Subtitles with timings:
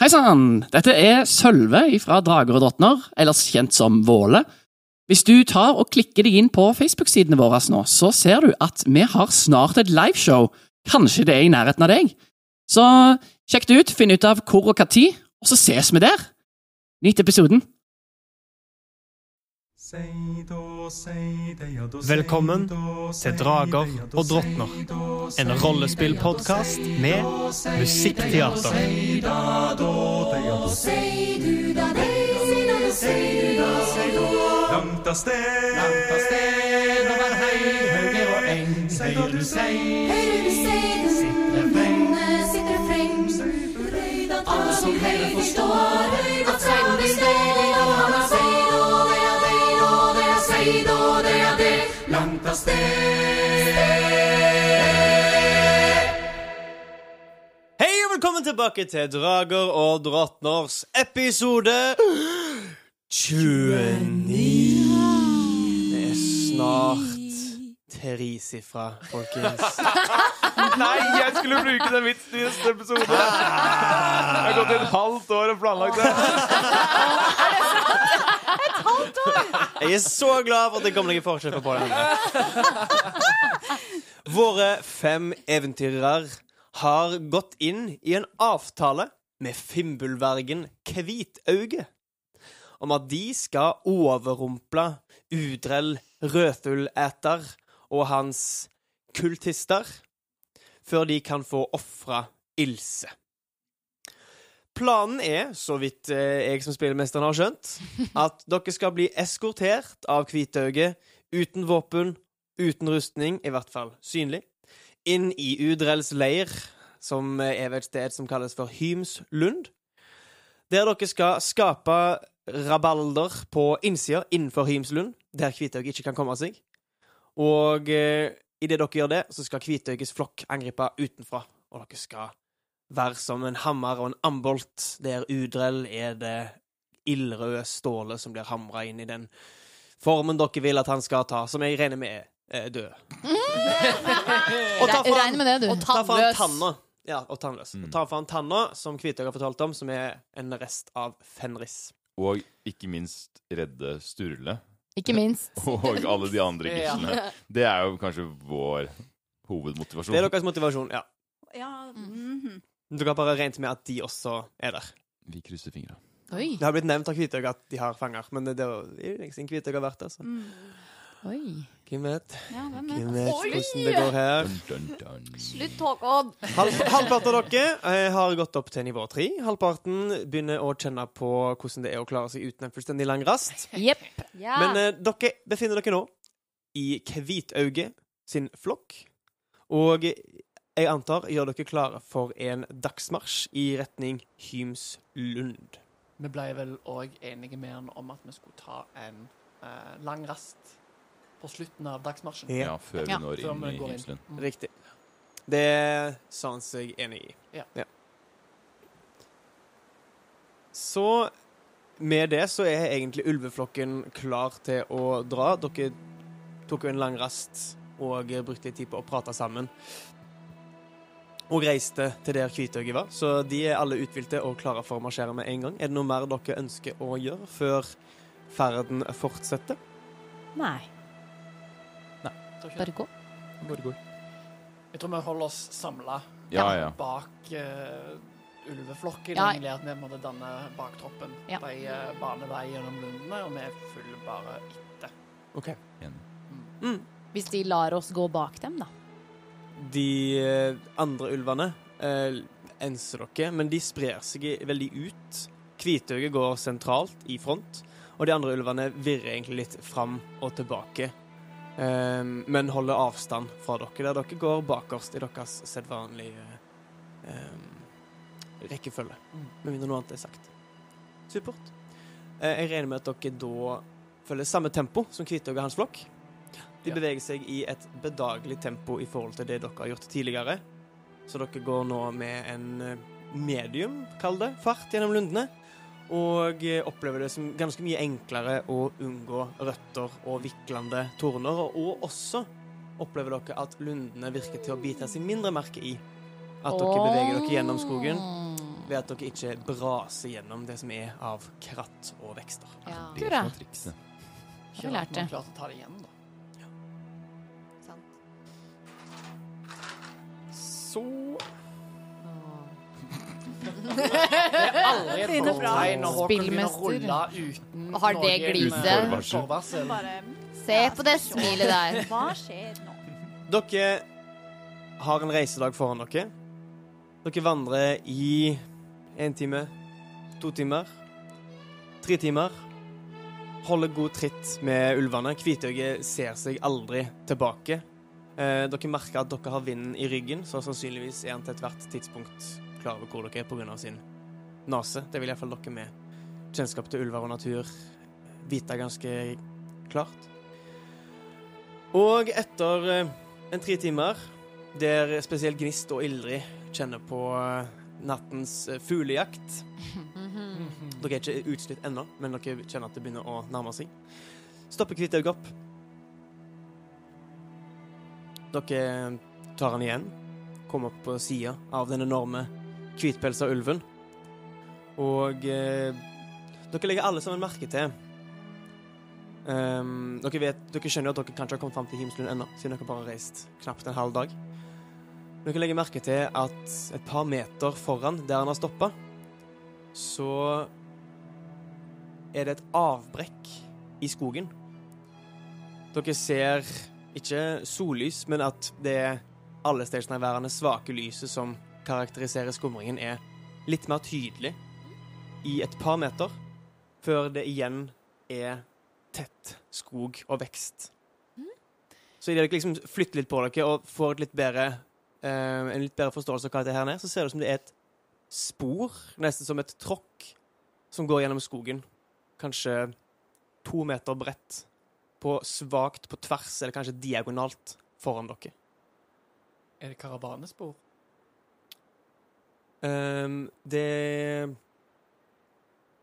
[0.00, 0.62] Hei sann!
[0.72, 4.40] Dette er Sølve fra Drager og drottner, ellers kjent som Våle.
[5.12, 8.80] Hvis du tar og klikker deg inn på Facebook-sidene våre nå, så ser du at
[8.88, 10.48] vi har snart et liveshow.
[10.88, 12.14] Kanskje det er i nærheten av deg?
[12.64, 12.86] Så
[13.44, 16.24] sjekk det ut, finn ut av hvor og tid, og så ses vi der.
[17.04, 17.60] Nyt episoden.
[22.08, 22.68] Velkommen
[23.22, 24.70] til Drager og drottner.
[25.38, 27.22] En rollespillpodkast med
[27.78, 28.74] musikkteater.
[34.70, 39.78] Langt av sted, langt av sted over høyre og eng, høyre du sei,
[40.58, 42.04] sitter freng,
[42.50, 43.16] sitter freng,
[44.42, 46.20] alle som hører forstår,
[46.50, 47.59] at sei då det
[52.50, 52.74] av sted.
[57.80, 61.76] Hei og velkommen tilbake til Drager og drottners episode
[63.12, 63.78] 29.
[65.92, 67.06] Det er snart
[67.94, 69.62] tresifra, folkens.
[70.80, 73.06] Nei, jeg skulle bruke den vitsen i neste episode.
[73.06, 73.18] Jeg
[74.42, 76.10] har gått i et halvt år og planlagt det.
[79.82, 81.90] Jeg er så glad for at det kommer i forkjøpet på den.
[84.34, 86.28] Våre fem eventyrere
[86.80, 89.08] har gått inn i en avtale
[89.40, 91.86] med Fimbulvergen Kvitauge
[92.80, 94.86] om at de skal overrumple
[95.34, 97.44] Udrell Rødfugleter
[97.90, 98.42] og hans
[99.16, 99.88] kultister
[100.86, 102.24] før de kan få ofra
[102.60, 103.08] Ilse.
[104.76, 107.72] Planen er, så vidt eh, jeg som spillemesteren har skjønt,
[108.24, 110.96] at dere skal bli eskortert av Kvitauget
[111.34, 112.14] uten våpen,
[112.60, 114.42] uten rustning, i hvert fall synlig,
[115.08, 116.50] inn i Udrells leir,
[117.00, 119.70] som er ved et sted som kalles for Hymslund,
[120.70, 122.00] der dere skal skape
[122.50, 126.58] rabalder på innsida innenfor Hymslund, der Kvitauget ikke kan komme seg.
[127.40, 132.34] Og eh, idet dere gjør det, så skal Kvitaugets flokk angripe utenfra, og dere skal
[132.90, 136.36] være som en hammer og en ambolt, der Udrell er det
[137.10, 139.28] ildrøde stålet som blir hamra inn i den
[140.00, 142.90] formen dere vil at han skal ta, som jeg regner med er død.
[144.80, 145.68] og ta Regn med det, du.
[145.72, 146.36] Og Ta tannløs.
[146.38, 146.70] tanna.
[147.08, 147.74] Ja, og tannløs.
[147.74, 147.84] Mm.
[147.86, 151.14] Og ta for han tanna, som Kvitøy har fortalt om, som er en rest av
[151.24, 151.92] Fenris.
[152.20, 154.58] Og ikke minst redde Sturle.
[154.98, 155.52] Ikke minst.
[155.70, 156.96] Og alle de andre Ja.
[156.96, 157.30] gislene.
[157.48, 158.88] Det er jo kanskje vår
[159.48, 160.12] hovedmotivasjon.
[160.14, 161.04] Det er deres motivasjon, ja.
[161.56, 162.60] Ja, mhm.
[162.90, 164.86] Dere har bare regne med at de også er der.
[165.30, 165.94] Vi krysser fingra.
[166.34, 166.54] Oi.
[166.58, 169.34] Det har blitt nevnt av Kvitøy at de har fanger, men det, er jo lenge
[169.34, 170.22] siden Kvitøy har vært der, så
[171.26, 171.66] Oi.
[171.90, 172.34] hvem vet?
[172.54, 173.26] ja hvem Hvem vet?
[173.26, 174.46] vet hvordan det går her?
[174.68, 175.40] Dun, dun, dun.
[175.42, 176.30] Slutt, Håkon!
[176.54, 179.26] Halv, halvparten av dere eh, har gått opp til nivå tre.
[179.44, 183.26] Halvparten begynner å kjenne på hvordan det er å klare seg uten en fullstendig lang
[183.28, 183.66] rast.
[183.76, 184.06] Yep.
[184.40, 184.62] Ja.
[184.62, 186.04] Men eh, dere befinner dere nå
[186.78, 187.98] i Kvitauget
[188.30, 189.02] sin flokk.
[189.76, 190.06] Og
[190.80, 195.78] jeg antar gjør dere klare for en dagsmarsj i retning Hymslund.
[196.20, 199.22] Vi ble vel òg enige med han om at vi skulle ta en
[199.64, 200.76] eh, lang rast
[201.40, 202.52] på slutten av dagsmarsjen.
[202.52, 203.54] Ja, før vi når ja.
[203.54, 203.76] inn i.
[203.80, 204.26] Hymslund.
[204.28, 204.42] Mm.
[204.44, 204.70] Riktig.
[205.50, 205.64] Det
[206.28, 207.34] sa han seg enig i.
[207.56, 207.86] Ja.
[210.76, 211.28] Så
[212.00, 215.54] med det så er egentlig ulveflokken klar til å dra.
[215.60, 215.90] Dere
[216.70, 219.68] tok jo en lang rast og brukte litt tid på å prate sammen.
[221.50, 223.08] Og reiste til der Kvitøyet var.
[223.10, 225.78] Så de er alle uthvilte og klare for å marsjere med en gang.
[225.80, 227.88] Er det noe mer dere ønsker å gjøre før
[228.54, 229.78] ferden fortsetter?
[230.58, 230.78] Nei.
[232.22, 232.34] Nei.
[232.62, 233.06] Bare gå.
[233.66, 233.94] Bare gå.
[234.92, 236.88] Jeg tror vi holder oss samla Ja, ja.
[236.98, 238.14] bak uh,
[238.70, 239.34] ulveflokken.
[239.36, 239.50] Ja.
[239.50, 241.34] Egentlig at vi måtte danne baktroppen.
[241.50, 241.60] Ja.
[241.62, 245.18] De uh, baner vei gjennom lundene, og vi følger bare etter.
[245.58, 245.74] OK.
[246.00, 246.16] Mm.
[246.82, 246.98] Mm.
[247.34, 248.90] Hvis de lar oss gå bak dem, da.
[249.92, 251.70] De eh, andre ulvene
[252.04, 252.40] eh,
[252.84, 255.40] enser dere, men de sprer seg veldig ut.
[255.80, 257.80] Kvitauget går sentralt i front,
[258.18, 261.10] og de andre ulvene virrer egentlig litt fram og tilbake.
[261.76, 266.46] eh, men holder avstand fra dere, der dere går bakerst i deres sedvanlige
[267.24, 267.68] eh,
[268.68, 269.16] rekkefølge.
[269.64, 270.50] Med mindre noe annet er sagt.
[271.32, 271.72] Supert.
[272.40, 273.80] Eh, jeg regner med at dere da
[274.28, 276.02] følger samme tempo som Kvitauget og hans flokk.
[276.84, 280.58] De beveger seg i et bedagelig tempo i forhold til det dere har gjort tidligere.
[281.28, 283.02] Så dere går nå med en eh,
[283.36, 285.46] medium, kall det, fart gjennom lundene.
[286.10, 291.60] Og eh, opplever det som ganske mye enklere å unngå røtter og viklende torner.
[291.70, 292.42] Og også
[293.00, 295.94] opplever dere at lundene virker til å bite seg mindre merke i
[296.60, 298.18] at dere beveger dere gjennom skogen.
[298.90, 302.72] ved at dere ikke braser gjennom det som er av kratt og vekster.
[302.88, 303.94] Ja, Det er trikset.
[304.80, 305.22] Vi lærte.
[305.22, 306.09] Man klarte å ta det igjen, da.
[310.90, 311.02] Så
[313.90, 315.72] Det er aldri et Fine godt bra.
[315.80, 317.30] tegn når Håkon begynner å Spillmester.
[317.36, 318.86] rulle uten Har det noe gliset?
[318.86, 319.88] uten forvarsel.
[319.90, 320.14] Bare
[320.64, 322.00] Se på det smilet der.
[322.10, 322.94] Hva skjer nå?
[323.50, 323.84] Dere
[325.00, 326.26] har en reisedag foran dere.
[327.24, 328.58] Dere vandrer i
[329.18, 329.66] én time,
[330.40, 330.86] to timer,
[332.02, 332.50] tre timer.
[333.66, 335.34] Holder god tritt med ulvene.
[335.36, 337.82] Hvitøyet ser seg aldri tilbake.
[338.38, 341.88] Eh, dere merker at dere har vinden i ryggen, så sannsynligvis er han til ethvert
[341.92, 342.50] tidspunkt
[342.80, 343.76] klar over hvor dere er pga.
[343.76, 343.98] sin
[344.66, 345.02] nase.
[345.10, 345.88] Det vil iallfall dere med
[346.52, 347.66] kjennskap til ulver og natur
[348.50, 349.14] vite ganske
[349.90, 350.28] klart.
[351.96, 353.12] Og etter eh,
[353.50, 354.18] en tre timer,
[354.78, 357.70] der spesielt Gnist og Ildrid kjenner på eh,
[358.06, 359.64] nattens eh, fuglejakt
[361.02, 363.90] Dere er ikke utslitt ennå, men dere kjenner at det begynner å nærme seg.
[364.70, 365.48] Stopper Kvithaug opp.
[368.50, 369.18] Dere
[369.58, 370.06] tar han igjen,
[370.70, 372.46] kommer opp på sida av den enorme
[372.98, 373.82] hvitpelsa ulven.
[375.00, 375.96] Og eh,
[376.70, 377.90] dere legger alle sammen merke til
[379.46, 382.76] um, dere, vet, dere skjønner at dere kanskje har kommet fram til Himslund ennå, siden
[382.76, 384.34] dere bare har reist knapt en halv dag.
[385.46, 388.90] Dere legger merke til at et par meter foran der han har stoppa,
[389.96, 390.30] så
[392.34, 393.54] er det et avbrekk
[394.04, 394.46] i skogen.
[395.94, 396.66] Dere ser
[397.18, 399.20] ikke sollys, men at det
[399.66, 403.18] allestedsnærværende svake lyset som karakteriserer skumringen, er
[403.68, 404.54] litt mer tydelig
[405.48, 406.30] i et par meter,
[407.04, 407.88] før det igjen
[408.30, 408.62] er
[409.16, 410.90] tett skog og vekst.
[412.20, 414.66] Så idet dere liksom flytter litt på dere og får litt bedre,
[415.24, 417.40] eh, en litt bedre forståelse av hva dette her er, så ser det ut som
[417.40, 417.72] det er et
[418.30, 420.34] spor, nesten som et tråkk,
[420.92, 421.80] som går gjennom skogen.
[422.40, 422.92] Kanskje
[423.64, 424.66] to meter bredt,
[425.20, 428.52] på svakt på tvers, eller kanskje diagonalt foran dere.
[429.80, 430.74] Er det karavanespor?
[432.80, 434.56] Um, det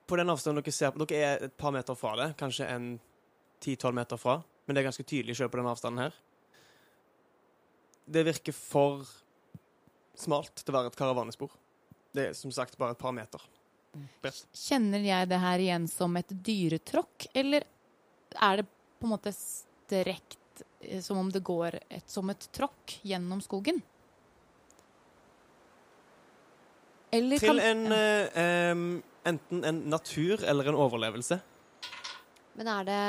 [0.05, 2.99] På den avstanden dere ser Dere er et par meter fra det, kanskje en
[3.65, 6.17] 10-12 meter fra, men det er ganske tydelig selv på den avstanden her.
[8.05, 9.07] Det virker for
[10.17, 11.51] smalt til å være et karavanespor.
[12.13, 13.41] Det er som sagt bare et par meter.
[14.21, 14.45] bredt.
[14.53, 17.65] Kjenner jeg det her igjen som et dyretråkk, eller
[18.37, 18.67] er det
[18.99, 23.81] på en måte strekt eh, som om det går et, som et tråkk gjennom skogen?
[27.11, 28.87] Eller Til kan en eh, em,
[29.27, 31.39] enten en natur eller en overlevelse.
[32.57, 33.01] Men er det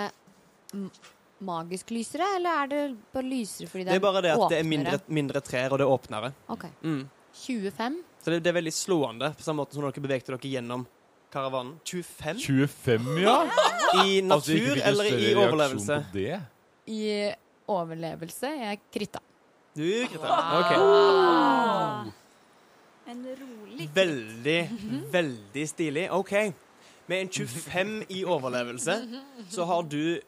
[1.38, 2.82] magisk lysere, eller er det
[3.14, 3.98] bare lysere fordi det er åpnere?
[3.98, 6.32] Det er bare det at det er mindre, mindre trær, og det er åpnere.
[6.52, 6.68] Ok.
[6.82, 7.02] Mm.
[7.38, 7.98] 25?
[8.22, 10.86] Så det, det er veldig slående, på samme måte som når dere bevegte dere gjennom
[11.32, 11.76] karavanen.
[11.86, 12.42] 25?
[12.44, 13.36] 25, ja?
[13.94, 15.98] I natur Altså, ikke fikk eller i overlevelse?
[16.12, 16.38] på det?
[16.88, 17.02] I
[17.68, 18.52] overlevelse.
[18.62, 19.20] Jeg kritta.
[19.78, 20.38] Du, Greta.
[20.58, 20.72] OK.
[20.78, 22.06] Ah.
[23.08, 24.58] En rolig Veldig,
[25.12, 26.08] veldig stilig.
[26.12, 26.32] OK.
[27.08, 28.96] Med en 25 i overlevelse
[29.48, 30.18] så har du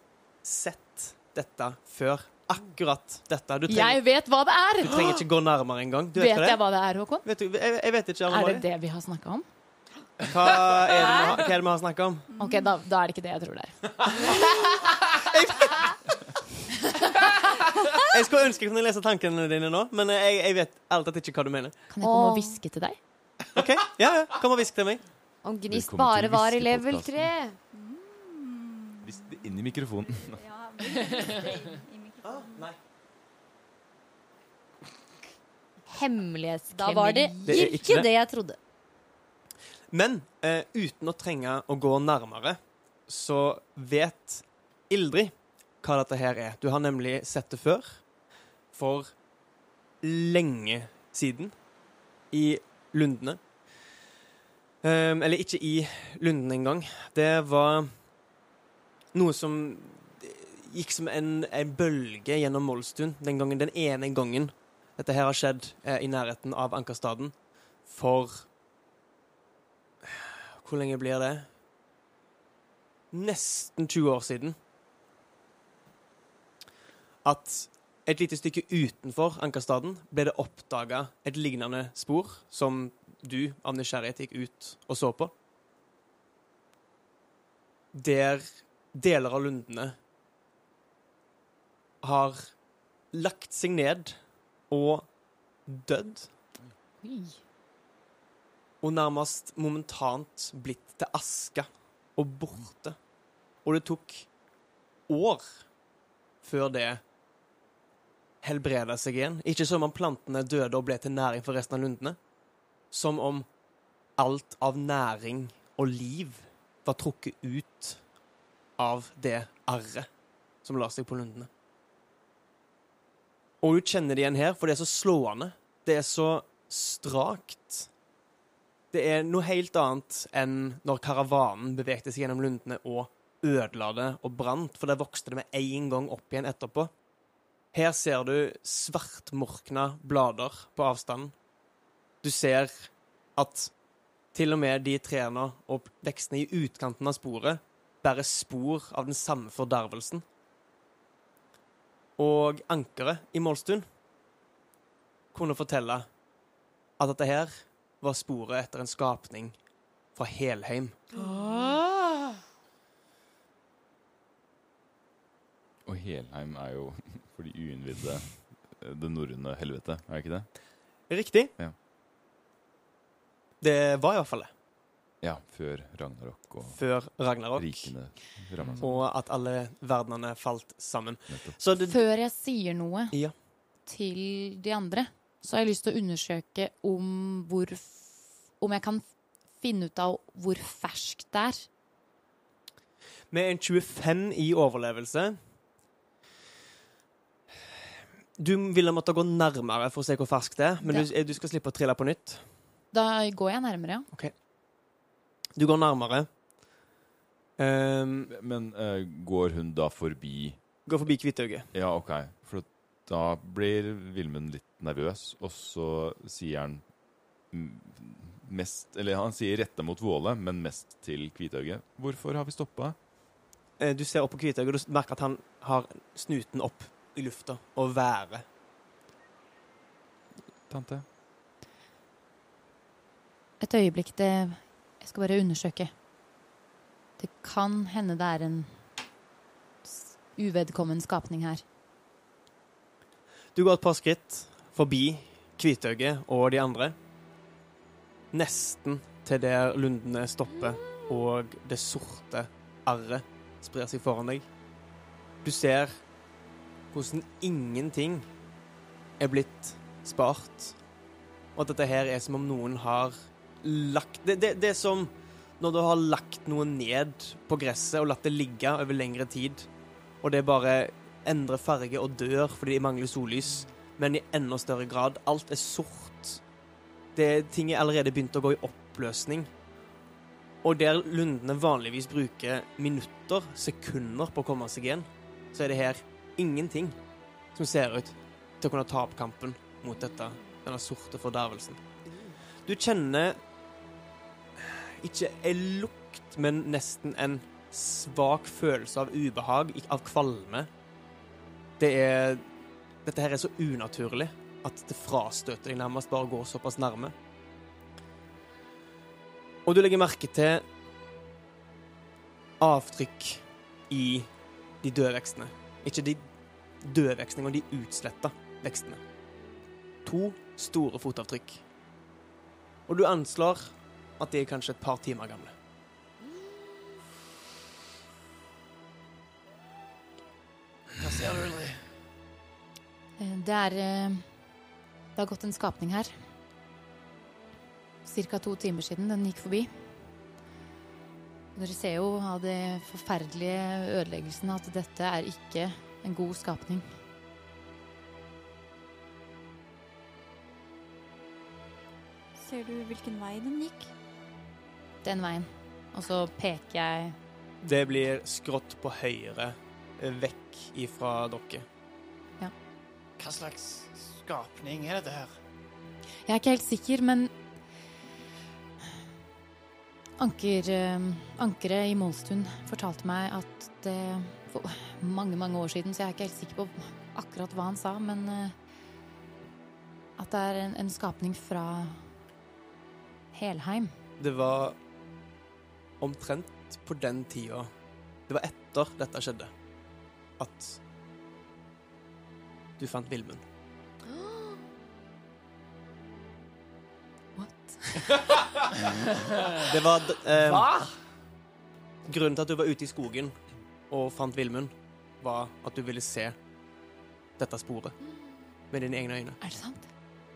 [0.43, 2.23] sett dette før.
[2.51, 3.59] Akkurat dette.
[3.63, 4.81] Du trenger, Jeg vet hva det er!
[4.83, 6.09] du trenger ikke gå nærmere engang.
[6.15, 7.21] Vet, Vet jeg hva det er, Håkon?
[7.29, 8.31] Vet du, jeg, jeg vet ikke.
[8.41, 9.45] Er det det vi har snakka om?
[10.33, 12.17] Hva er det vi har, hva er det vi har snakka om?
[12.45, 13.71] Ok, da, da er det ikke det jeg tror det er.
[18.11, 21.29] Jeg skulle ønske jeg kunne lese tankene dine nå, men jeg, jeg vet ærlig talt
[21.31, 21.73] ikke hva du mener.
[21.93, 22.97] Kan jeg komme og hviske til deg?
[23.61, 23.71] OK?
[24.03, 24.25] Ja, ja.
[24.43, 25.03] Kom og hvisk til meg.
[25.47, 27.29] Om Gnist bare var i level 3.
[29.07, 30.21] Hvis det inn i mikrofonen.
[30.45, 32.53] Ja, i mikrofonen.
[32.61, 32.73] nei.
[36.01, 36.81] Hemmelighetskremmeri.
[36.81, 38.60] Da var det Det er ikke det jeg trodde.
[39.91, 42.57] Men eh, uten å trenge å gå nærmere,
[43.11, 44.41] så vet
[44.91, 45.33] Ildrid
[45.83, 46.57] hva dette her er.
[46.63, 47.87] Du har nemlig sett det før.
[48.77, 49.09] For
[50.03, 51.51] lenge siden.
[52.33, 52.61] I
[52.95, 53.37] Lundene.
[54.87, 55.81] Ehm, eller ikke i
[56.23, 56.85] Lundene engang.
[57.15, 57.89] Det var
[59.19, 59.57] noe som
[60.71, 63.59] gikk som en, en bølge gjennom Moldstuen den gangen.
[63.59, 64.51] Den ene gangen
[65.01, 67.33] dette her har skjedd eh, i nærheten av Ankerstaden.
[67.91, 68.31] For
[70.71, 71.35] hvor lenge blir det?
[73.11, 74.55] Nesten 20 år siden.
[77.27, 77.69] At
[78.07, 82.89] et lite stykke utenfor Ankerstaden ble det oppdaga et lignende spor som
[83.21, 85.29] du av nysgjerrighet gikk ut og så på.
[87.93, 88.41] Der
[88.95, 89.91] deler av lundene
[92.07, 92.41] har
[93.13, 94.15] lagt seg ned
[94.73, 95.05] og
[95.91, 96.27] dødd.
[97.05, 97.25] Oi.
[98.81, 101.65] Og nærmest momentant blitt til aske
[102.19, 102.95] og borte.
[103.67, 104.15] Og det tok
[105.13, 105.45] år
[106.47, 106.89] før det
[108.47, 109.41] helbreda seg igjen.
[109.45, 112.15] Ikke som om plantene døde og ble til næring for resten av lundene.
[112.91, 113.43] Som om
[114.21, 115.47] alt av næring
[115.81, 116.41] og liv
[116.89, 117.95] var trukket ut
[118.81, 120.09] av det arret
[120.65, 121.49] som la seg på lundene.
[123.61, 125.51] Og du kjenner det igjen her, for det er så slående.
[125.85, 126.31] Det er så
[126.73, 127.91] strakt.
[128.91, 130.55] Det er noe helt annet enn
[130.87, 133.07] når karavanen bevegte seg gjennom lundene og
[133.47, 136.89] ødela det og brant, for der vokste det med en gang opp igjen etterpå.
[137.77, 138.35] Her ser du
[138.67, 141.31] svartmorkna blader på avstand.
[142.21, 142.67] Du ser
[143.39, 143.69] at
[144.35, 147.63] til og med de trærne og vekstene i utkanten av sporet
[148.03, 150.23] bærer spor av den samme fordervelsen.
[152.21, 153.87] Og ankeret i Målstuen
[155.37, 156.03] kunne fortelle
[157.01, 157.55] at dette her
[158.01, 159.51] var sporet etter en skapning
[160.17, 160.91] fra Helheim.
[165.89, 166.87] Og Helheim er jo
[167.35, 170.65] for de uinnvidde eh, det norrøne helvete, er det ikke det?
[171.21, 171.45] Riktig.
[171.59, 171.71] Ja.
[173.61, 174.53] Det var i hvert fall det.
[175.21, 177.61] Ja, før Ragnarok og Før Ragnarok.
[177.61, 178.07] rikene
[178.57, 178.85] ramma sammen.
[178.89, 179.55] Og at alle
[179.85, 181.19] verdenene falt sammen.
[181.61, 183.29] Så det, Før jeg sier noe Ja.
[183.91, 185.05] til de andre,
[185.41, 187.67] så har jeg lyst til å undersøke om hvor
[188.61, 188.99] Om jeg kan
[189.63, 191.61] finne ut av hvor ferskt det er.
[193.31, 195.37] med en 25 i overlevelse
[198.41, 201.25] Du ville måtte gå nærmere for å se hvor ferskt det er, men Det- du,
[201.25, 202.39] du skal slippe å trille på nytt.
[202.93, 204.31] Da går jeg nærmere, ja.
[205.59, 206.27] Du går nærmere.
[207.59, 210.55] Um, Men uh, går hun da forbi
[210.89, 211.63] går forbi Kvitauget.
[211.75, 212.09] Ja, OK.
[212.43, 212.65] For
[213.11, 215.87] da blir Vilmund litt nervøs, og så
[216.31, 216.77] sier han
[218.51, 221.83] mest Eller han sier retta mot Våle, men mest til Kvitauget.
[221.99, 222.93] Hvorfor har vi stoppa?
[223.79, 225.37] Eh, Du ser opp på Kvitauget, og du merker at han
[225.67, 226.85] har snuten opp
[227.19, 228.43] i lufta og været.
[230.71, 231.01] Tante?
[233.63, 234.31] Et øyeblikk, det
[235.01, 235.91] Jeg skal bare undersøke.
[237.21, 238.67] Det kan hende det er en
[240.39, 241.63] uvedkommen skapning her.
[243.61, 244.37] Du går et par skritt
[244.73, 245.11] forbi
[245.61, 246.87] Kvitauget og de andre.
[248.33, 248.95] Nesten
[249.29, 250.79] til der lundene stopper
[251.13, 252.47] og det sorte
[252.89, 253.27] arret
[253.61, 254.47] sprer seg foran deg.
[255.45, 255.93] Du ser
[256.95, 258.15] hvordan ingenting
[259.21, 259.75] er blitt
[260.09, 260.71] spart.
[261.53, 263.13] Og at dette her er som om noen har
[263.69, 265.05] lagt Det, det, det er som
[265.61, 267.13] når du har lagt noe ned
[267.45, 269.69] på gresset og latt det ligge over lengre tid,
[270.25, 270.79] og det bare
[271.29, 273.67] endrer farge og dør fordi de mangler sollys,
[274.01, 275.19] men i enda større grad.
[275.29, 276.37] Alt er sort.
[277.17, 279.45] Det, ting er allerede begynt å gå i oppløsning.
[280.65, 285.05] Og der lundene vanligvis bruker minutter, sekunder på å komme seg igjen,
[285.57, 286.01] så er det her
[286.41, 286.91] ingenting
[287.57, 288.11] som ser ut
[288.61, 290.29] til å kunne ta opp kampen mot dette,
[290.65, 291.77] denne sorte fordervelsen.
[292.69, 293.33] Du kjenner
[295.07, 297.39] ikke en lukt, men nesten en
[297.73, 300.67] svak følelse av ubehag, av kvalme.
[301.81, 302.39] Det er
[303.07, 304.27] Dette her er så unaturlig
[304.69, 307.09] at det frastøter deg nærmest bare å gå såpass nærme.
[309.65, 310.61] Og du legger merke til
[312.61, 313.31] avtrykk
[313.97, 314.05] i
[314.83, 315.49] de døde vekstene.
[315.89, 316.15] Ikke de
[316.85, 318.31] døde vekstene, men de utsletta
[318.65, 319.01] vekstene.
[320.13, 320.29] To
[320.61, 321.57] store fotavtrykk.
[322.91, 323.65] Og du anslår
[324.21, 325.60] at de er kanskje et par timer gamle.
[333.21, 334.13] Det er eh,
[335.11, 336.09] Det har gått en skapning her.
[338.09, 339.61] Cirka to timer siden den gikk forbi.
[341.61, 345.67] Dere ser jo av det forferdelige ødeleggelsen at dette er ikke
[346.09, 346.81] en god skapning.
[352.47, 353.85] Ser du hvilken vei den gikk?
[355.05, 355.45] Den veien.
[355.93, 357.13] Og så peker jeg
[357.69, 359.53] Det blir skrått på høyre,
[360.01, 361.80] eh, vekk ifra dere.
[363.21, 363.69] Hva slags
[364.21, 365.39] skapning er dette her?
[366.27, 367.29] Jeg er ikke helt sikker, men
[370.21, 371.05] Anker, eh,
[371.41, 373.97] Ankeret i Målstund fortalte meg at det
[374.53, 374.67] for
[375.01, 376.67] mange, mange år siden, så jeg er ikke helt sikker på
[377.21, 378.53] akkurat hva han sa, men eh,
[380.21, 381.65] at det er en, en skapning fra
[383.41, 383.89] Helheim.
[384.21, 384.75] Det var
[386.05, 387.65] omtrent på den tida
[388.29, 389.49] Det var etter dette skjedde,
[390.45, 390.69] at
[392.81, 393.39] du fant Vilmund.
[397.37, 397.79] What?
[399.75, 400.81] Det var eh, Hva?
[402.11, 403.31] Grunnen til at du var ute i skogen
[403.95, 404.69] og fant Vilmund,
[405.25, 406.29] var at du ville se
[407.41, 407.93] dette sporet
[408.71, 409.33] med dine egne øyne.
[409.43, 409.87] Er det sant?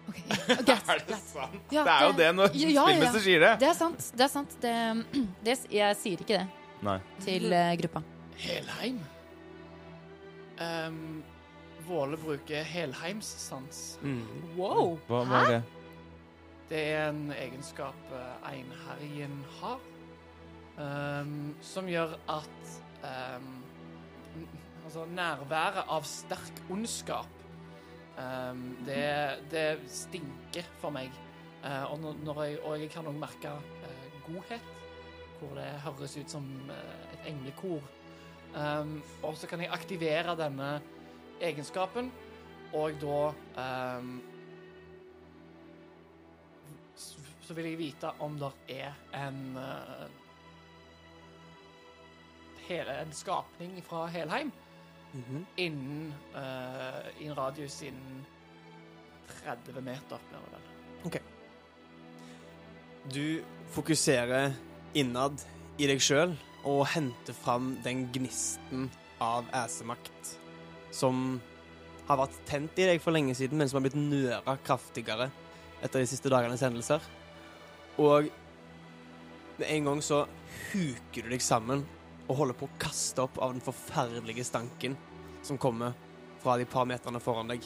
[0.09, 0.89] Ok, ja, greit.
[0.91, 1.29] Er det greit.
[1.31, 1.61] sant?
[1.73, 2.85] Ja, Det er jo det når Ja, ja, ja.
[2.89, 3.53] spillmester sier det.
[3.63, 4.09] Det er sant.
[4.19, 4.57] Det er sant.
[4.63, 4.75] Det,
[5.47, 6.47] det, jeg sier ikke det
[6.85, 6.99] Nei.
[7.25, 8.03] til eh, gruppa.
[8.43, 8.99] Helheim?
[10.59, 10.99] Um,
[11.87, 13.99] Våle bruker helheimssans.
[14.03, 14.25] Mm.
[14.57, 14.97] Wow!
[15.09, 15.62] Hva, hva er det?
[16.71, 19.83] Det er en egenskap eh, einherjen har,
[20.79, 22.75] um, som gjør at
[23.05, 23.53] um,
[24.85, 27.31] Altså, nærværet av sterk ondskap
[28.21, 29.07] um, det,
[29.49, 31.09] det stinker for meg.
[31.64, 34.67] Uh, og, når, jeg, og jeg kan òg merke uh, godhet,
[35.38, 37.81] hvor det høres ut som uh, et englekor.
[38.55, 40.76] Ehm, og så kan jeg aktivere denne
[41.41, 42.12] egenskapen,
[42.75, 43.21] og da
[44.00, 44.11] um,
[47.45, 48.93] så vil jeg vite om det er
[49.26, 50.07] en uh,
[52.69, 54.53] hele, en skapning fra Helheim
[55.14, 55.47] Mhm.
[55.57, 58.26] innen uh, i en radius innen
[59.45, 61.21] 30 meter, blir det vel.
[63.14, 64.53] Du fokuserer
[64.95, 65.43] innad
[65.79, 68.88] i deg sjøl og henter fram den gnisten
[69.23, 70.38] av æsemakt
[70.95, 71.41] som
[72.09, 75.31] har vært tent i deg for lenge siden, men som har blitt nøra kraftigere
[75.85, 77.03] etter de siste dagenes hendelser.
[78.01, 78.31] Og
[79.59, 80.25] med en gang så
[80.73, 81.85] huker du deg sammen
[82.25, 84.97] og holder på å kaste opp av den forferdelige stanken
[85.45, 85.95] som kommer
[86.43, 87.65] fra de par meterne foran deg.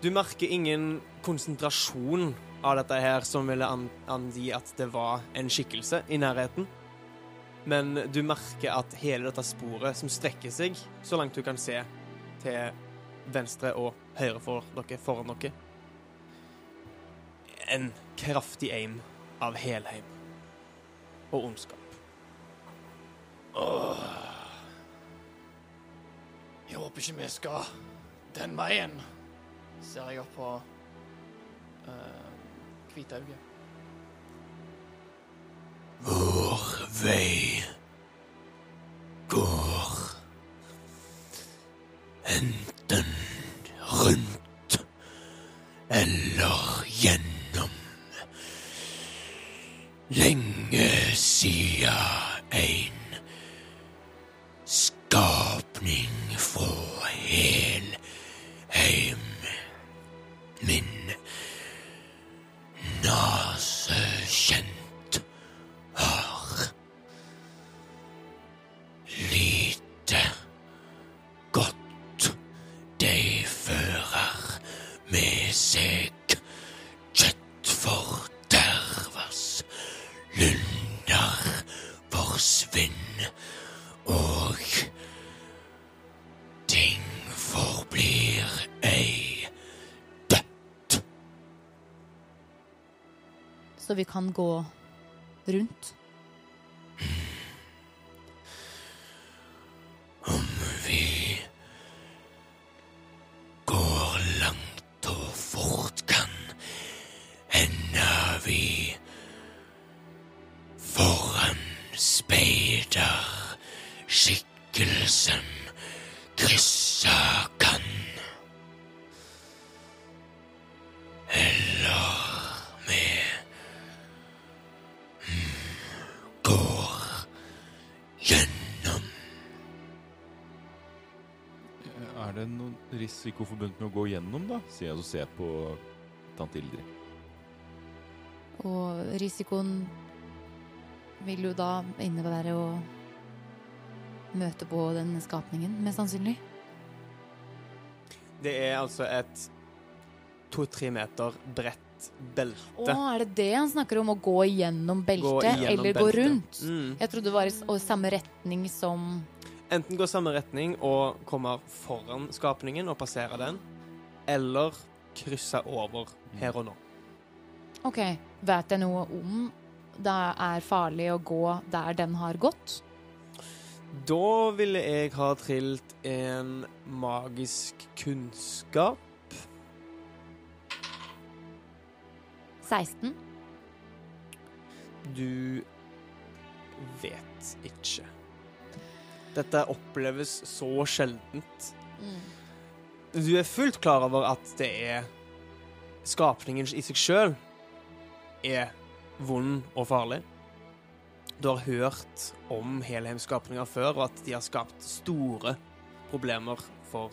[0.00, 2.30] Du merker ingen konsentrasjon
[2.64, 6.68] av dette her som ville angi at det var en skikkelse i nærheten.
[7.68, 11.82] Men du merker at hele dette sporet som strekker seg, så langt du kan se,
[12.42, 12.72] til
[13.32, 15.52] venstre og høyre for dere, foran dere
[17.70, 18.96] En kraftig aim
[19.40, 20.04] av helheim
[21.30, 21.78] og ondskap.
[26.70, 27.70] Jeg håper ikke vi skal
[28.34, 28.96] den veien,
[29.82, 30.50] ser jeg opp på
[31.86, 32.26] uh,
[32.90, 33.48] Kvitauget.
[36.06, 36.68] Vår
[37.02, 37.62] vei
[39.28, 39.99] går
[42.36, 43.06] enten
[43.92, 44.78] rundt
[45.88, 47.70] eller gjennom.
[50.08, 51.98] Lenge sia
[52.50, 52.99] ein
[94.00, 94.64] vi kan gå
[95.44, 95.94] rundt.
[133.20, 134.58] Risiko forbundet med å gå gjennom, da?
[134.72, 135.46] Sier jeg og ser på
[136.38, 136.96] tante Ildrid.
[138.64, 139.82] Og risikoen
[141.26, 142.64] vil jo da innebære å
[144.40, 146.38] møte på den skapningen, mest sannsynlig.
[148.40, 149.48] Det er altså et
[150.54, 152.94] to-tre meter bredt Å, belte.
[152.96, 154.14] er det det han snakker om?
[154.14, 156.62] Å gå gjennom beltet, Gå igjennom eller gå rundt?
[156.64, 156.94] Mm.
[156.96, 159.20] Jeg trodde det var i samme retning som
[159.70, 163.58] Enten går samme retning og kommer foran skapningen og passerer den,
[164.26, 164.74] eller
[165.14, 166.74] krysser over her og nå.
[167.86, 168.00] OK,
[168.42, 169.44] vet jeg noe om
[170.00, 172.80] det er farlig å gå der den har gått?
[174.06, 178.98] Da ville jeg ha trilt en magisk kunnskap.
[182.66, 183.14] 16?
[185.14, 185.62] Du
[187.02, 188.06] vet ikke.
[189.36, 191.70] Dette oppleves så sjeldent.
[193.14, 195.08] Du er fullt klar over at det er
[196.06, 197.34] skapningen i seg sjøl
[198.46, 198.70] er
[199.20, 200.20] vond og farlig.
[201.40, 205.56] Du har hørt om helheimskapninger før, og at de har skapt store
[206.10, 207.12] problemer for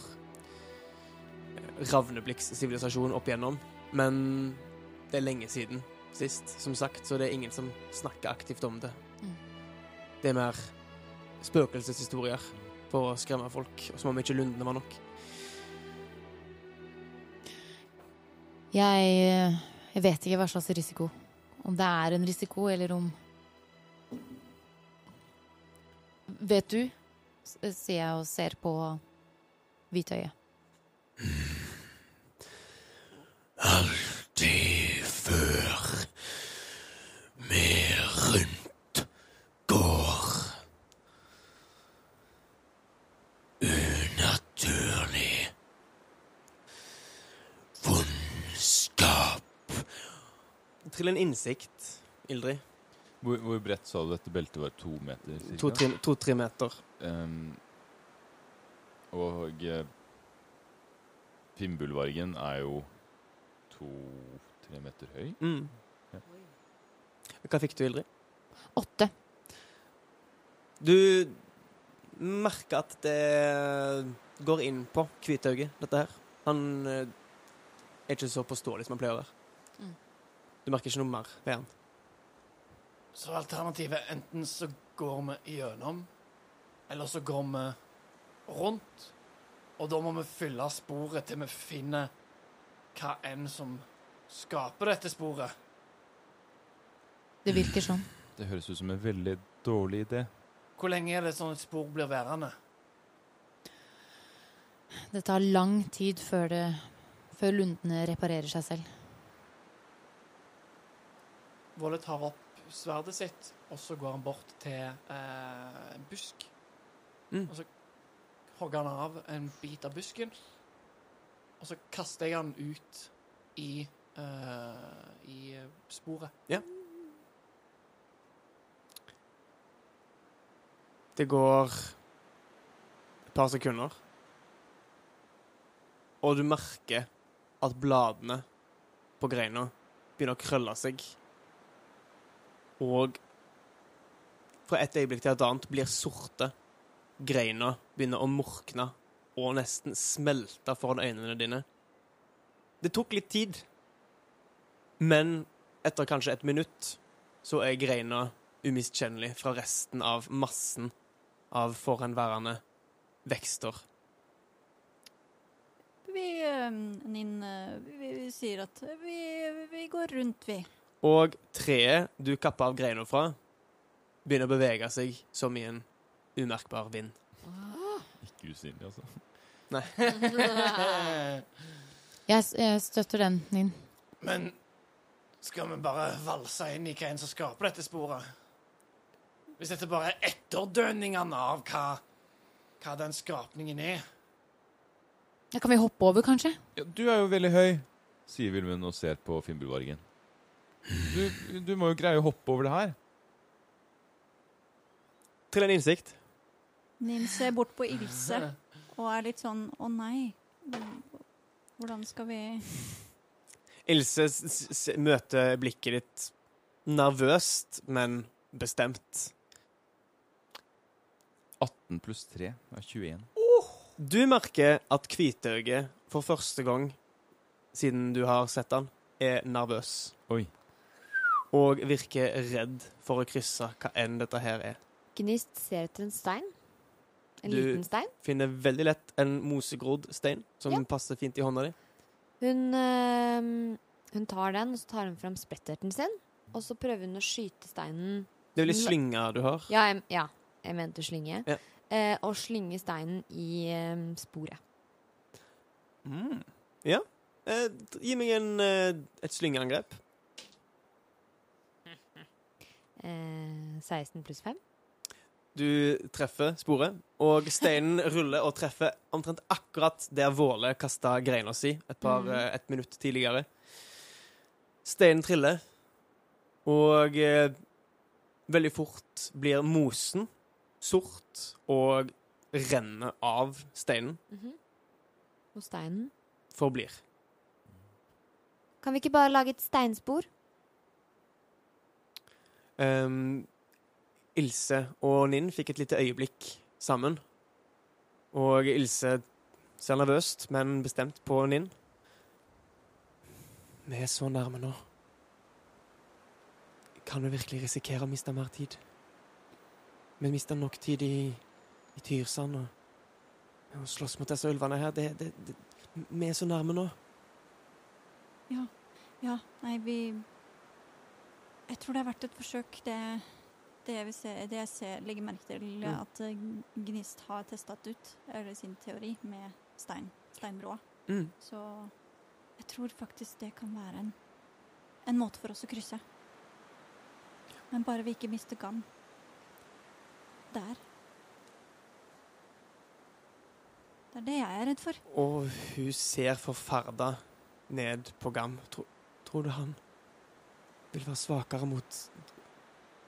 [1.78, 3.60] Ravneblikks Ravnebliks sivilisasjon opp igjennom.
[3.96, 4.18] Men
[5.12, 5.84] det er lenge siden
[6.18, 8.92] sist, som sagt, så det er ingen som snakker aktivt om det.
[9.22, 9.36] Mm.
[10.22, 10.60] Det er mer
[11.48, 12.42] spøkelseshistorier
[12.92, 14.96] for å skremme folk, og som om ikke lundene var nok.
[18.76, 19.58] Jeg, eh,
[19.96, 21.08] jeg vet ikke hva slags risiko.
[21.68, 23.08] Om det er en risiko, eller om
[26.28, 26.90] Vet du?
[27.48, 28.72] s- sier jeg og ser på
[29.96, 30.32] hvitøyet.
[33.58, 36.06] Alltid før
[37.48, 37.96] med
[38.28, 39.02] rundt
[39.72, 40.28] går
[43.62, 45.52] unaturlig
[47.84, 49.42] vondskap.
[50.98, 51.92] Trill en innsikt,
[52.34, 52.58] Ildrid.
[53.22, 54.74] Hvor, hvor bredt sa du dette beltet var?
[54.82, 55.44] To meter?
[55.62, 56.78] To-tre to, meter.
[57.06, 57.52] Um,
[59.18, 59.86] og eh,
[61.58, 62.82] Finnbullvargen er jo
[63.76, 65.32] to-tre meter høy.
[65.42, 65.64] Mm.
[66.14, 66.24] Ja.
[67.46, 68.10] Hva fikk du, Ildrid?
[68.78, 69.10] Åtte.
[70.82, 70.98] Du
[72.18, 76.22] merker at det går inn på Kvitauget, dette her.
[76.50, 77.18] Han eh,
[78.08, 79.37] er ikke så påståelig som han pleier å være.
[80.68, 81.62] Du merker ikke noe mer ved den.
[83.16, 84.68] Så alternativet enten så
[85.00, 86.02] går vi gjennom,
[86.92, 87.62] eller så går vi
[88.58, 89.06] rundt.
[89.80, 92.10] Og da må vi fylle sporet til vi finner
[93.00, 93.78] hva enn som
[94.28, 95.56] skaper dette sporet.
[97.48, 98.04] Det virker sånn.
[98.36, 100.26] Det høres ut som en veldig dårlig idé.
[100.76, 102.52] Hvor lenge er det sånn et spor blir værende?
[105.16, 106.64] Det tar lang tid før, det,
[107.40, 108.97] før lundene reparerer seg selv.
[111.78, 116.48] Volle tar opp sverdet sitt, og så går han bort til eh, en busk.
[117.32, 117.46] Mm.
[117.46, 117.66] Og så
[118.60, 120.32] hogger han av en bit av busken,
[121.60, 123.04] og så kaster jeg han ut
[123.62, 123.88] i,
[124.18, 125.42] eh, i
[125.90, 126.34] sporet.
[131.18, 131.72] Det går
[133.26, 133.94] et par sekunder,
[136.22, 137.08] og du merker
[137.66, 138.44] at bladene
[139.18, 139.64] på greina
[140.18, 141.02] begynner å krølle seg.
[142.84, 143.18] Og
[144.68, 146.52] fra et øyeblikk til et annet blir sorte.
[147.18, 148.92] Greina begynner å morkne
[149.38, 151.64] og nesten smelte foran øynene dine.
[152.82, 153.58] Det tok litt tid,
[155.02, 155.40] men
[155.86, 156.98] etter kanskje et minutt
[157.46, 158.28] så er greina
[158.66, 160.92] umiskjennelig fra resten av massen
[161.56, 162.58] av forhenværende
[163.30, 163.78] vekster.
[166.12, 169.18] Vi, eh, Ninn, eh, vi, vi sier at vi,
[169.72, 170.60] vi går rundt, vi.
[171.06, 173.30] Og treet du kapper av greina fra,
[174.26, 175.82] begynner å bevege seg som i en
[176.38, 177.12] umerkbar vind.
[178.26, 179.06] Ikke usynlig, altså.
[182.28, 183.70] Jeg, jeg støtter den, Nin.
[184.20, 184.50] Men
[185.44, 188.26] skal vi bare valse inn i hva en som skaper dette sporet?
[189.58, 191.86] Hvis dette bare er etterdønningene av hva,
[192.84, 194.04] hva den skapningen er.
[195.54, 196.52] Ja, kan vi hoppe over, kanskje?
[196.76, 197.80] Ja, du er jo veldig høy,
[198.28, 200.04] sier Vilmund og ser på Finnbullvargen.
[200.88, 202.94] Du, du må jo greie å hoppe over det her.
[205.52, 206.14] Til en innsikt.
[207.04, 208.40] Nim ser bort på Ilse
[208.98, 210.32] og er litt sånn Å nei.
[211.78, 212.40] Hvordan skal vi
[213.88, 216.26] Ilse s s møter blikket ditt
[216.88, 219.30] nervøst, men bestemt.
[221.64, 223.24] 18 pluss 3 er 21.
[223.98, 226.92] Du merker at Kvitauget for første gang
[227.78, 230.14] siden du har sett han, er nervøs.
[230.34, 230.44] Oi.
[231.58, 234.78] Og virker redd for å krysse hva enn dette her er.
[235.18, 236.46] Gnist ser etter en stein.
[237.44, 238.06] En Du- liten stein.
[238.22, 240.84] Du Finner veldig lett en mosegrodd stein som Ja.
[240.84, 241.74] passer fint i hånda di.
[242.42, 243.78] Hun, øh,
[244.14, 246.10] hun tar den, og så tar hun fram spretterten sin.
[246.54, 248.76] Og så prøver hun å skyte steinen Det er vel
[249.10, 249.62] ei du har.
[249.70, 250.28] Ja, jeg, ja,
[250.64, 251.44] jeg mente slynge.
[251.48, 251.58] Ja.
[251.92, 254.58] Eh, og slynge steinen i eh, sporet.
[256.06, 256.44] Mm.
[256.84, 257.00] Ja.
[257.46, 257.70] Eh,
[258.02, 258.94] gi meg en, eh,
[259.24, 259.94] et slyngeangrep.
[263.04, 264.58] Eh, 16 pluss 5.
[265.58, 271.74] Du treffer sporet, og steinen ruller og treffer omtrent akkurat der Våle kasta greina si
[271.78, 273.46] et, par, eh, et minutt tidligere.
[274.88, 275.58] Steinen triller,
[276.70, 277.50] og eh,
[278.54, 280.28] veldig fort blir mosen
[280.80, 282.14] sort og
[282.54, 284.18] renner av steinen.
[284.32, 284.54] Mhm.
[285.58, 286.10] Og steinen.
[286.54, 286.94] Forblir.
[288.82, 290.26] Kan vi ikke bare lage et steinspor?
[292.78, 293.48] Ehm,
[294.38, 297.18] Ilse og Ninn fikk et lite øyeblikk sammen.
[298.38, 299.22] Og Ilse
[299.78, 301.70] ser nervøst, men bestemt på Ninn.
[303.88, 304.72] Vi er så nærme nå.
[307.06, 308.76] Kan vi virkelig risikere å miste mer tid?
[310.20, 311.30] Vi mista nok tid i,
[311.96, 314.92] i Tyrsand og å slåss mot disse ulvene her.
[314.92, 315.56] Det, det, det,
[316.10, 316.88] vi er så nærme nå.
[318.52, 318.66] Ja.
[319.24, 319.98] Ja, nei, vi
[321.68, 322.80] Jeg tror det har vært et forsøk.
[322.86, 322.98] Det,
[323.88, 325.88] det, jeg, vil se, det jeg ser, legger merke til Mm.
[326.02, 326.44] at eh,
[326.88, 330.78] Gnist har testet ut, eller sin teori, med stein, steinbroa.
[331.08, 331.30] Mm.
[331.40, 331.60] Så
[332.58, 334.14] jeg tror faktisk det kan være en,
[335.08, 336.00] en måte for oss å krysse.
[337.72, 338.84] Men bare vi ikke mister Gam.
[340.56, 340.78] Der.
[344.14, 345.00] Det er det jeg er redd for.
[345.20, 347.12] Og hun ser forferda
[347.70, 348.56] ned på Gam.
[348.72, 348.88] Tror,
[349.28, 349.76] tror du han
[350.94, 352.02] vil være svakere mot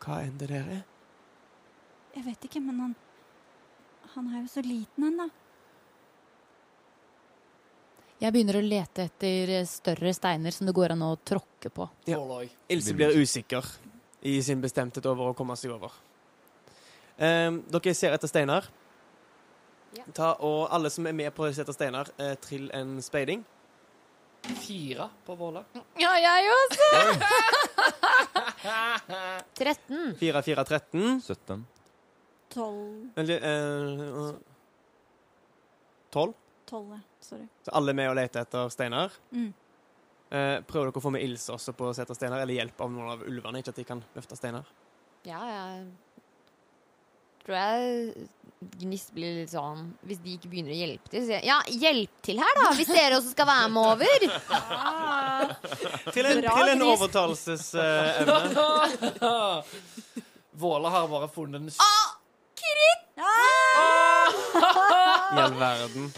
[0.03, 0.81] hva enn det der er?
[2.15, 2.95] Jeg vet ikke, men han
[4.15, 5.27] Han er jo så liten ennå.
[8.19, 11.85] Jeg begynner å lete etter eh, større steiner som det går an å tråkke på.
[12.09, 12.17] Ja.
[12.73, 13.63] Ilse blir usikker
[14.25, 15.93] i sin bestemthet over å komme seg over.
[17.19, 18.65] Um, dere ser etter steiner.
[19.95, 20.03] Ja.
[20.13, 23.45] Ta, og alle som er med på å se etter steiner, eh, trill en speiding.
[24.49, 25.63] Fire på Våla.
[25.99, 26.89] Ja, jeg også!
[29.57, 30.15] 13.
[30.19, 31.21] 4, 4, 13.
[31.21, 31.65] 17.
[32.49, 34.35] Tolv Eller eh,
[36.09, 36.33] 12.
[36.69, 36.99] Tolv, ja.
[37.21, 37.47] Sorry.
[37.65, 39.13] Så alle er med og leter etter steiner.
[39.31, 39.49] Mm.
[40.29, 42.91] Eh, prøver dere å få med Ilse også på å sette steiner, eller hjelp av
[42.93, 43.61] noen av ulvene?
[43.61, 44.67] Ikke at de kan løfte steiner?
[45.27, 45.87] Ja, jeg
[47.45, 51.39] tror jeg Gnist blir litt sånn Hvis de ikke begynner å hjelpe til, så sier
[51.39, 52.67] jeg ja, hjelp til her, da!
[52.75, 54.17] Hvis dere også skal være med over.
[56.15, 58.35] Til en, til en overtalelsesevne.
[59.23, 59.63] Uh,
[60.59, 61.69] Våle har bare funnet den
[65.29, 66.11] I all verden.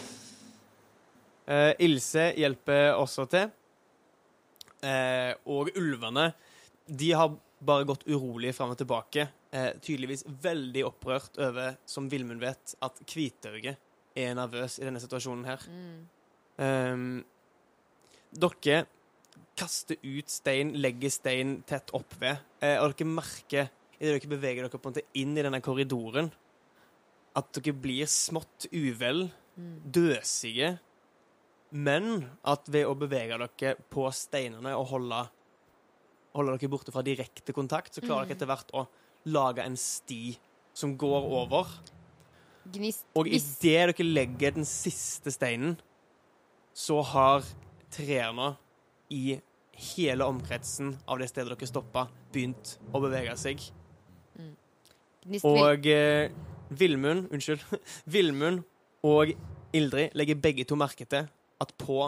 [1.46, 3.52] Uh, Ilse hjelper også til.
[4.82, 6.32] Uh, og ulvene
[6.88, 7.30] De har
[7.62, 9.28] bare gått urolig fram og tilbake.
[9.52, 13.76] Eh, tydeligvis veldig opprørt over, som Vilmund vet, at Kvitauget
[14.16, 15.66] er nervøs i denne situasjonen her.
[15.68, 15.98] Mm.
[16.64, 17.10] Ehm,
[18.32, 18.86] dere
[19.60, 23.68] kaster ut stein, legger stein tett oppved, eh, og dere merker
[24.00, 26.32] idet dere beveger dere på en måte inn i denne korridoren,
[27.36, 29.92] at dere blir smått uvel, Mm.
[29.92, 30.80] døsige,
[31.72, 35.30] men at ved å bevege dere på steinene og holde,
[36.34, 38.88] holde dere borte fra direkte kontakt, så klarer dere etter hvert å
[39.26, 40.38] lage en sti
[40.74, 41.70] som går over.
[42.72, 43.58] Gnist Og idet
[43.98, 45.78] dere legger den siste steinen,
[46.74, 47.46] så har
[47.92, 48.54] trærne
[49.12, 49.40] i
[49.96, 53.64] hele omkretsen av det stedet dere stoppa, begynt å bevege seg.
[55.26, 56.32] Gnist Og eh,
[56.72, 57.64] Vilmund, unnskyld,
[58.14, 58.64] Vilmund
[59.06, 59.34] og
[59.76, 61.28] Ildrid legger begge to merke til
[61.62, 62.00] at på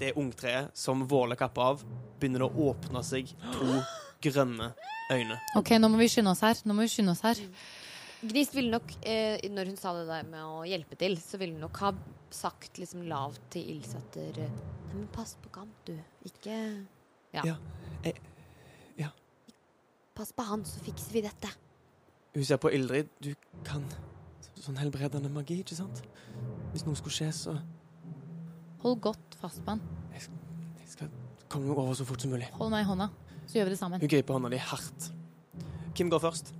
[0.00, 1.82] det ungtreet som Våle kapper av,
[2.20, 3.80] begynner det å åpne seg to
[4.24, 4.72] grønne
[5.10, 5.36] øyne.
[5.56, 6.60] Ok, nå må vi skynde oss her.
[6.64, 7.40] Nå må vi skynde oss her.
[8.20, 11.54] Gnist ville nok, eh, når hun sa det der med å hjelpe til, så ville
[11.56, 11.92] hun nok ha
[12.30, 14.48] sagt liksom lavt til Ilse at Nei,
[14.92, 15.96] men pass på Gant, du.
[16.28, 16.86] Ikke
[17.32, 17.42] Ja.
[17.44, 17.54] Ja,
[18.04, 18.20] jeg-
[18.98, 19.08] ja.
[20.14, 21.48] Pass på han, så fikser vi dette.
[22.34, 23.08] Hun ser på Ildrid.
[23.22, 23.84] Du kan
[24.60, 26.02] sånn helbredende magi, ikke sant?
[26.72, 27.60] Hvis noe skulle skje, så
[28.82, 29.80] Hold godt fast på han.
[30.12, 30.22] Jeg
[30.88, 31.08] skal
[31.48, 32.48] komme meg over så fort som mulig.
[32.52, 33.10] Hold meg i hånda,
[33.50, 34.00] så gjør vi det sammen.
[34.02, 35.10] Hun griper hånda di hardt.
[35.98, 36.52] Kim går først?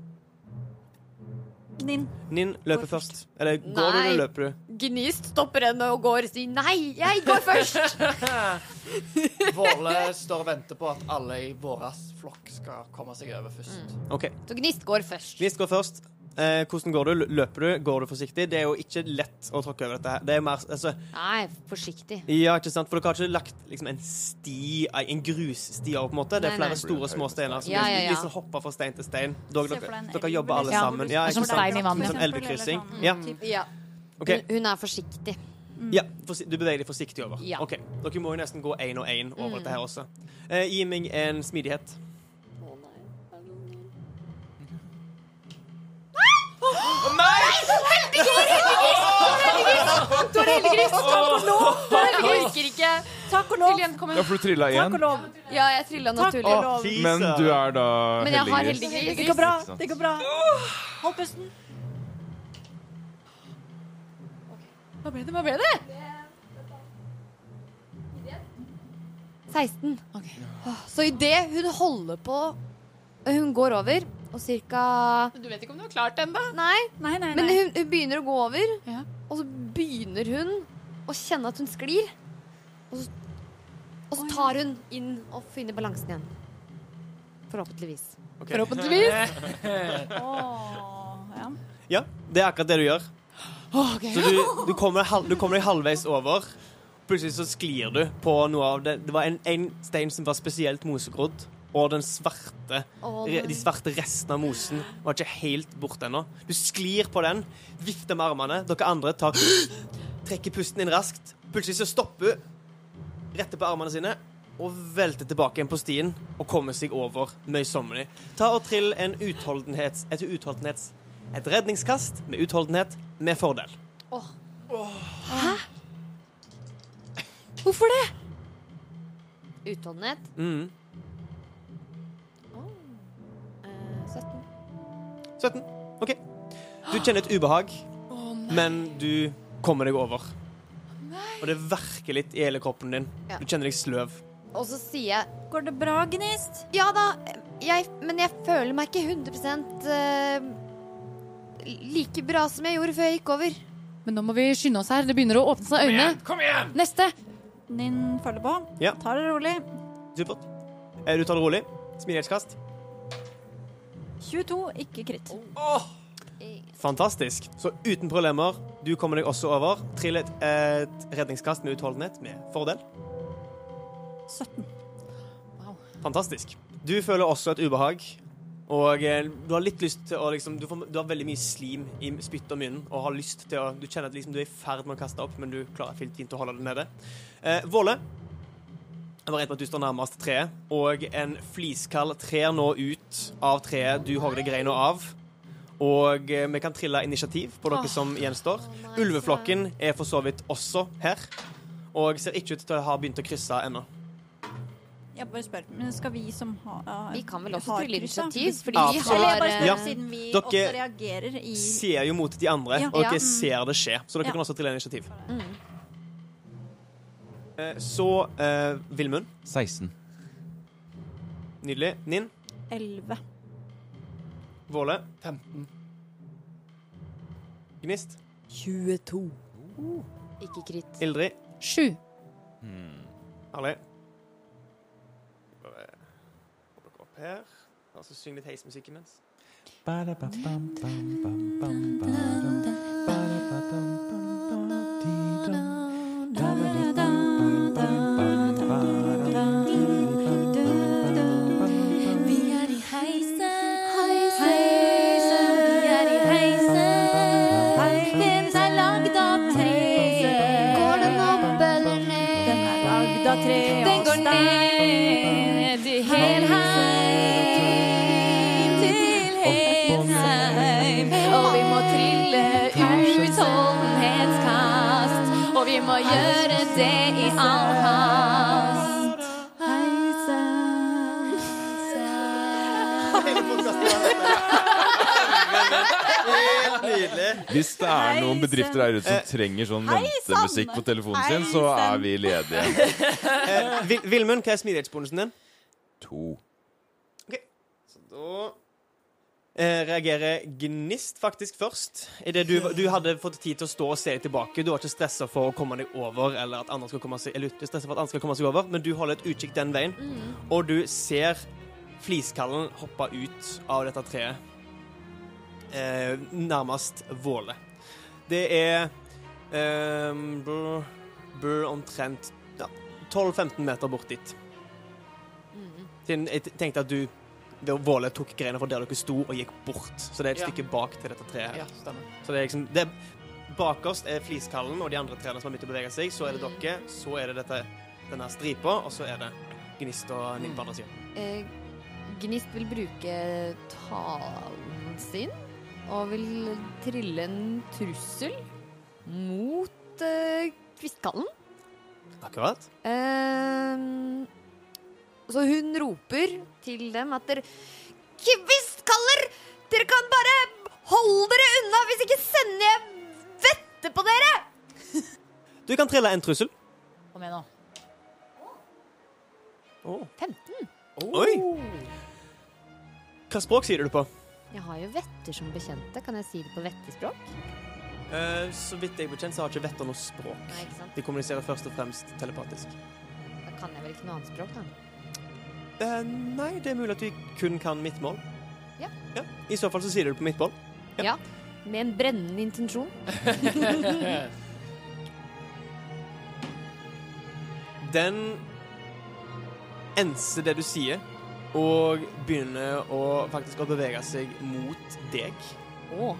[1.80, 2.02] Din.
[2.28, 3.22] Ninn løper Går først.
[3.40, 4.74] Eller går du eller løper du?
[4.82, 7.96] Gnist stopper henne og går og sier nei, jeg går først.
[9.58, 13.96] Våle står og venter på at alle i våras flokk skal komme seg over først.
[14.12, 14.28] OK.
[14.50, 15.38] Så Gnist går først.
[15.40, 16.02] Gnist går først.
[16.40, 17.24] Eh, hvordan går du?
[17.36, 17.70] Løper du?
[17.84, 18.46] Går du forsiktig?
[18.48, 20.22] Det er jo ikke lett å tråkke over dette her.
[20.24, 22.22] Det er mer altså, Nei, forsiktig.
[22.32, 22.88] Ja, ikke sant?
[22.88, 26.40] For dere har ikke lagt liksom, en sti, en grussti over, på en måte.
[26.40, 26.80] Det er Nei, flere nei.
[26.84, 28.14] store, små steiner som Ja, ja, ja.
[28.14, 29.36] liksom hopper fra stein til stein.
[29.52, 31.06] Dere, dere, dere jobber alle sammen.
[31.06, 31.14] sånn.
[31.18, 31.58] Ja, ikke som sant?
[31.58, 32.12] stein i vannet.
[32.14, 32.82] Sånn elvekryssing.
[33.04, 33.14] Ja.
[33.26, 33.44] typ.
[33.44, 33.66] Ja.
[34.20, 34.28] OK.
[34.34, 35.36] Hun, hun er forsiktig.
[35.92, 37.40] Ja, du beveger deg forsiktig over.
[37.40, 37.56] Ja.
[37.64, 39.58] Ok, Dere må jo nesten gå én og én over Mm.
[39.62, 40.04] dette her også.
[40.50, 41.94] Eh, gi meg en smidighet.
[51.00, 52.90] Jeg orker ikke.
[53.30, 53.80] Takk og lov.
[53.98, 54.24] Kom Ja, igjen.
[54.26, 54.94] for du trilla Takk igjen.
[54.94, 55.18] og lov.
[55.54, 56.84] Ja, jeg trilla Takk og lov.
[57.04, 57.86] Men du er da
[58.24, 59.16] Men jeg har heldiggris.
[59.16, 59.52] Det går bra.
[59.78, 60.12] Det går bra.
[61.02, 61.50] Hold pusten.
[65.02, 65.32] Hva ble det?
[65.32, 65.74] Hva ble det?
[69.50, 69.98] 16.
[70.14, 70.26] Ok.
[70.86, 72.54] Så idet hun holder på
[73.26, 74.00] Hun går over,
[74.30, 74.82] og cirka
[75.34, 76.42] Du vet ikke om du har klart det ennå?
[76.54, 79.00] Nei, Nei, nei, men hun, hun begynner å gå over, Ja.
[79.28, 80.52] og så begynner hun
[81.10, 82.10] å kjenne at hun sklir.
[82.90, 83.10] Og så,
[84.10, 86.24] og så tar hun inn og finner balansen igjen.
[87.50, 88.04] Forhåpentligvis.
[88.40, 88.54] Okay.
[88.54, 89.32] Forhåpentligvis.
[90.22, 91.48] Åh, ja.
[91.90, 93.06] Ja, det er akkurat det du gjør.
[93.70, 94.12] Okay.
[94.14, 94.40] Så du,
[94.70, 96.46] du, kommer, halv, du kommer deg halvveis over.
[97.10, 98.96] Plutselig så sklir du på noe av det.
[99.06, 101.46] Det var en, en stein som var spesielt mosegrodd.
[101.70, 102.82] Og den svarte,
[103.26, 106.24] de svarte restene av mosen var ikke helt borte ennå.
[106.48, 107.44] Du sklir på den,
[107.78, 108.62] vifter med armene.
[108.66, 109.38] Dere andre tar,
[110.28, 111.36] trekker pusten inn raskt.
[111.54, 112.48] Plutselig så stopper hun,
[113.38, 114.16] retter på armene sine
[114.60, 118.08] og velter tilbake igjen på stien og kommer seg over møysommelig.
[118.36, 120.90] Ta og trill en utholdenhets, et utholdenhets
[121.34, 123.70] et redningskast med utholdenhet med fordel.
[127.62, 128.06] Hvorfor det?
[129.72, 130.18] Utholdenhet.
[130.36, 130.70] Mm.
[135.40, 135.62] 17.
[136.00, 136.14] OK.
[136.90, 137.72] Du kjenner et ubehag,
[138.50, 139.30] men du
[139.64, 140.24] kommer deg over.
[141.40, 143.06] Og det verker litt i hele kroppen din.
[143.30, 143.38] Ja.
[143.40, 144.12] Du kjenner deg sløv.
[144.50, 146.64] Og så sier jeg Går det bra, Gnist?
[146.74, 147.04] Ja da,
[147.62, 150.46] jeg, men jeg føler meg ikke 100 uh,
[151.90, 153.56] like bra som jeg gjorde før jeg gikk over.
[154.06, 155.04] Men nå må vi skynde oss her.
[155.08, 156.20] Det begynner å åpne seg øynene.
[156.26, 156.70] Kom igjen!
[156.78, 157.10] Neste.
[157.70, 158.54] Nin følger på.
[158.82, 158.94] Ja.
[159.02, 159.56] Tar det rolig.
[160.18, 160.46] Supert.
[161.04, 161.60] Eh, Du tar det rolig.
[162.00, 162.56] Smidighetskast.
[164.28, 165.32] 22, ikke kritt.
[166.80, 167.50] Fantastisk.
[167.60, 169.82] Så uten problemer, du kommer deg også over.
[170.00, 172.80] Trill et, et redningskast med utholdenhet med fordel.
[174.30, 174.64] 17.
[176.00, 176.56] Fantastisk.
[176.86, 178.04] Du føler også et ubehag.
[178.70, 181.40] Og eh, du har litt lyst til å liksom du, får, du har veldig mye
[181.40, 184.38] slim i spytt og munnen og har lyst til å Du kjenner at liksom, du
[184.38, 186.86] er i ferd med å kaste opp, men du klarer fint å holde det nede.
[187.42, 187.98] Eh, Våle.
[189.20, 193.18] Jeg var redd på at du står nærmest treet, og en fliskall trer nå ut
[193.44, 195.04] av treet du hogde greina av.
[195.80, 198.64] Og eh, vi kan trille initiativ på dere som gjenstår.
[199.00, 201.20] Ulveflokken er for så vidt også her,
[201.96, 203.84] og ser ikke ut til å ha begynt å krysse ennå.
[205.20, 208.54] Jeg bare spør, men skal vi som har uh, Vi kan vel også trille initiativ,
[208.64, 209.00] fordi vi.
[209.04, 209.74] Eller jeg har bare spør, Ja.
[209.84, 212.88] siden vi Dere også reagerer i ser jo mot de andre, Ja.
[212.88, 213.26] og dere Ja.
[213.26, 214.00] ser det skje.
[214.06, 214.32] Så dere Ja.
[214.32, 215.04] kan også trille initiativ.
[215.28, 215.42] Mm.
[217.60, 219.26] Eh, Så eh, Vilmund.
[219.44, 219.90] 16.
[221.62, 221.96] Nydelig.
[222.06, 222.30] Ninn.
[222.70, 223.18] 11.
[224.68, 225.00] Våle.
[225.22, 225.66] 15.
[227.82, 228.18] Gnist.
[228.48, 229.30] 22.
[230.40, 231.02] Ikke kritt.
[231.02, 231.30] Ildrid.
[231.60, 231.94] Sju.
[233.54, 233.76] Herlig.
[235.62, 235.86] Bare
[236.74, 237.42] få dere opp her.
[237.94, 239.18] Og så syng litt heismusikk imens.
[239.84, 239.90] Vi
[276.00, 276.92] og gjøre det
[277.24, 279.24] i all hast.
[279.60, 281.40] Hei sann
[287.50, 291.64] Hvis det er noen bedrifter der ute som trenger sånn ventemusikk på telefonen sin, så
[291.74, 292.64] er vi ledige.
[293.50, 295.30] Eh, Vil- Vilmund, hva er smidighetsbonusen din?
[296.04, 296.36] To.
[297.90, 298.50] Så da
[299.60, 302.06] eh, reagerer Gnist faktisk først.
[302.26, 304.64] I det du, du hadde fått tid til å stå og se tilbake.
[304.64, 307.36] Du var ikke stressa for å komme deg over, eller at andre skal komme seg,
[307.36, 309.96] eller for at andre skal komme seg over, men du holder et utkikk den veien,
[310.48, 311.38] og du ser
[312.00, 314.46] fliskallen hoppe ut av dette treet.
[315.76, 317.54] Eh, nærmest Våle.
[318.30, 318.88] Det er
[319.52, 320.82] eh, bør,
[321.42, 322.66] bør omtrent ja,
[323.12, 324.36] 12-15 meter bort dit.
[325.50, 326.26] Mm.
[326.30, 327.04] jeg tenkte at du
[327.66, 329.92] Våle tok greina fra der dere sto, og gikk bort.
[330.00, 330.46] Så det er et Ja.
[330.48, 331.50] stykke bak til dette treet.
[331.50, 331.56] her.
[331.58, 332.02] Ja, stemmer.
[332.24, 332.88] Så det er liksom det,
[333.58, 336.10] Bakerst er fliskallen og de andre trærne som har begynt å bevege seg.
[336.12, 337.66] Så er det dere, så er det dette,
[338.10, 339.32] denne stripa, og så er det
[339.80, 340.90] Gnist og Ninn på andre siden.
[341.16, 341.44] Eh,
[342.20, 345.30] Gnist vil bruke talen sin
[345.90, 348.32] og vil trille en trussel
[349.06, 351.26] mot eh, kvistkallen.
[352.22, 352.58] Akkurat.
[352.84, 354.26] Ehm,
[355.34, 357.44] så hun roper til dem at dere
[358.20, 359.22] Kvistkaller!
[359.70, 360.34] Dere kan bare
[360.90, 362.80] holde dere unna, hvis ikke sender jeg
[363.46, 364.34] vette på dere!
[365.70, 366.48] Du kan trille en trussel.
[367.12, 367.44] Kom igjen nå.
[369.86, 370.02] Oh.
[370.18, 370.66] 15.
[371.14, 371.30] Oi!
[373.30, 374.02] Hva språk sier du på?
[374.50, 376.02] Jeg har jo vetter som bekjente.
[376.02, 377.24] Kan jeg si det på vettespråk?
[378.10, 380.46] Uh, så vidt jeg er bekjent, så har ikke vetter noe språk.
[380.50, 380.96] Nei, ikke sant?
[380.96, 382.74] De kommuniserer først og fremst telepatisk.
[383.46, 384.89] Da kan jeg vel ikke noe annet språk, da.
[385.80, 386.02] Eh,
[386.36, 388.18] nei, det er mulig at vi kun kan midtmål.
[388.80, 388.88] Ja.
[389.48, 390.52] I så fall så sier du det på midtmål.
[390.98, 391.04] Ja.
[391.04, 391.14] Ja.
[391.64, 392.90] Med en brennende intensjon.
[397.94, 398.36] Den
[399.98, 401.00] enser det du sier,
[401.58, 405.34] og begynner å faktisk å bevege seg mot deg.
[405.96, 406.16] Oh.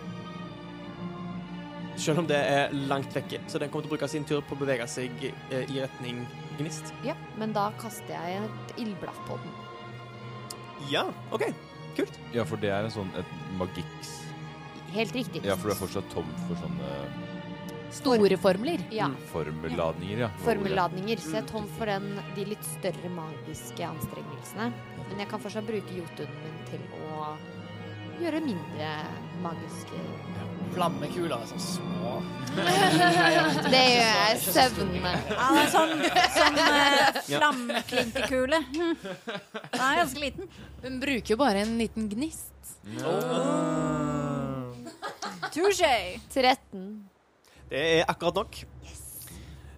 [2.01, 3.39] Selv om det er langt vekke.
[3.47, 6.25] Så den kommer til å bruke sin tur på å bevege seg eh, i retning
[6.61, 6.93] gnist.
[7.07, 9.59] Ja, men da kaster jeg et ildblaff på den.
[10.93, 11.49] Ja, OK.
[11.97, 12.21] Kult.
[12.33, 14.21] Ja, for det er en sånn et magiks
[14.95, 15.43] Helt riktig.
[15.47, 16.95] Ja, for du er fortsatt tom for sånne
[17.95, 18.83] Store formler.
[18.95, 19.09] Ja.
[19.33, 20.29] formelladninger, ja.
[20.45, 21.19] Formelladninger.
[21.19, 24.69] Så jeg er tom for den, de litt større magiske anstrengelsene.
[25.09, 27.33] Men jeg kan fortsatt bruke jotunen min til å
[28.25, 28.91] gjøre mindre
[29.45, 30.05] magiske
[30.71, 31.41] Flammekuler.
[31.51, 32.13] Sånn små.
[33.71, 35.13] Det gjør jeg søvnende.
[35.31, 35.95] Ja, det er sånn,
[36.37, 38.61] sånn uh, flammeklinkekule.
[38.75, 40.51] Den er ganske liten.
[40.85, 42.77] Hun bruker jo bare en liten gnist.
[45.51, 46.21] Touché.
[46.31, 46.87] 13.
[47.71, 48.63] Det er akkurat nok.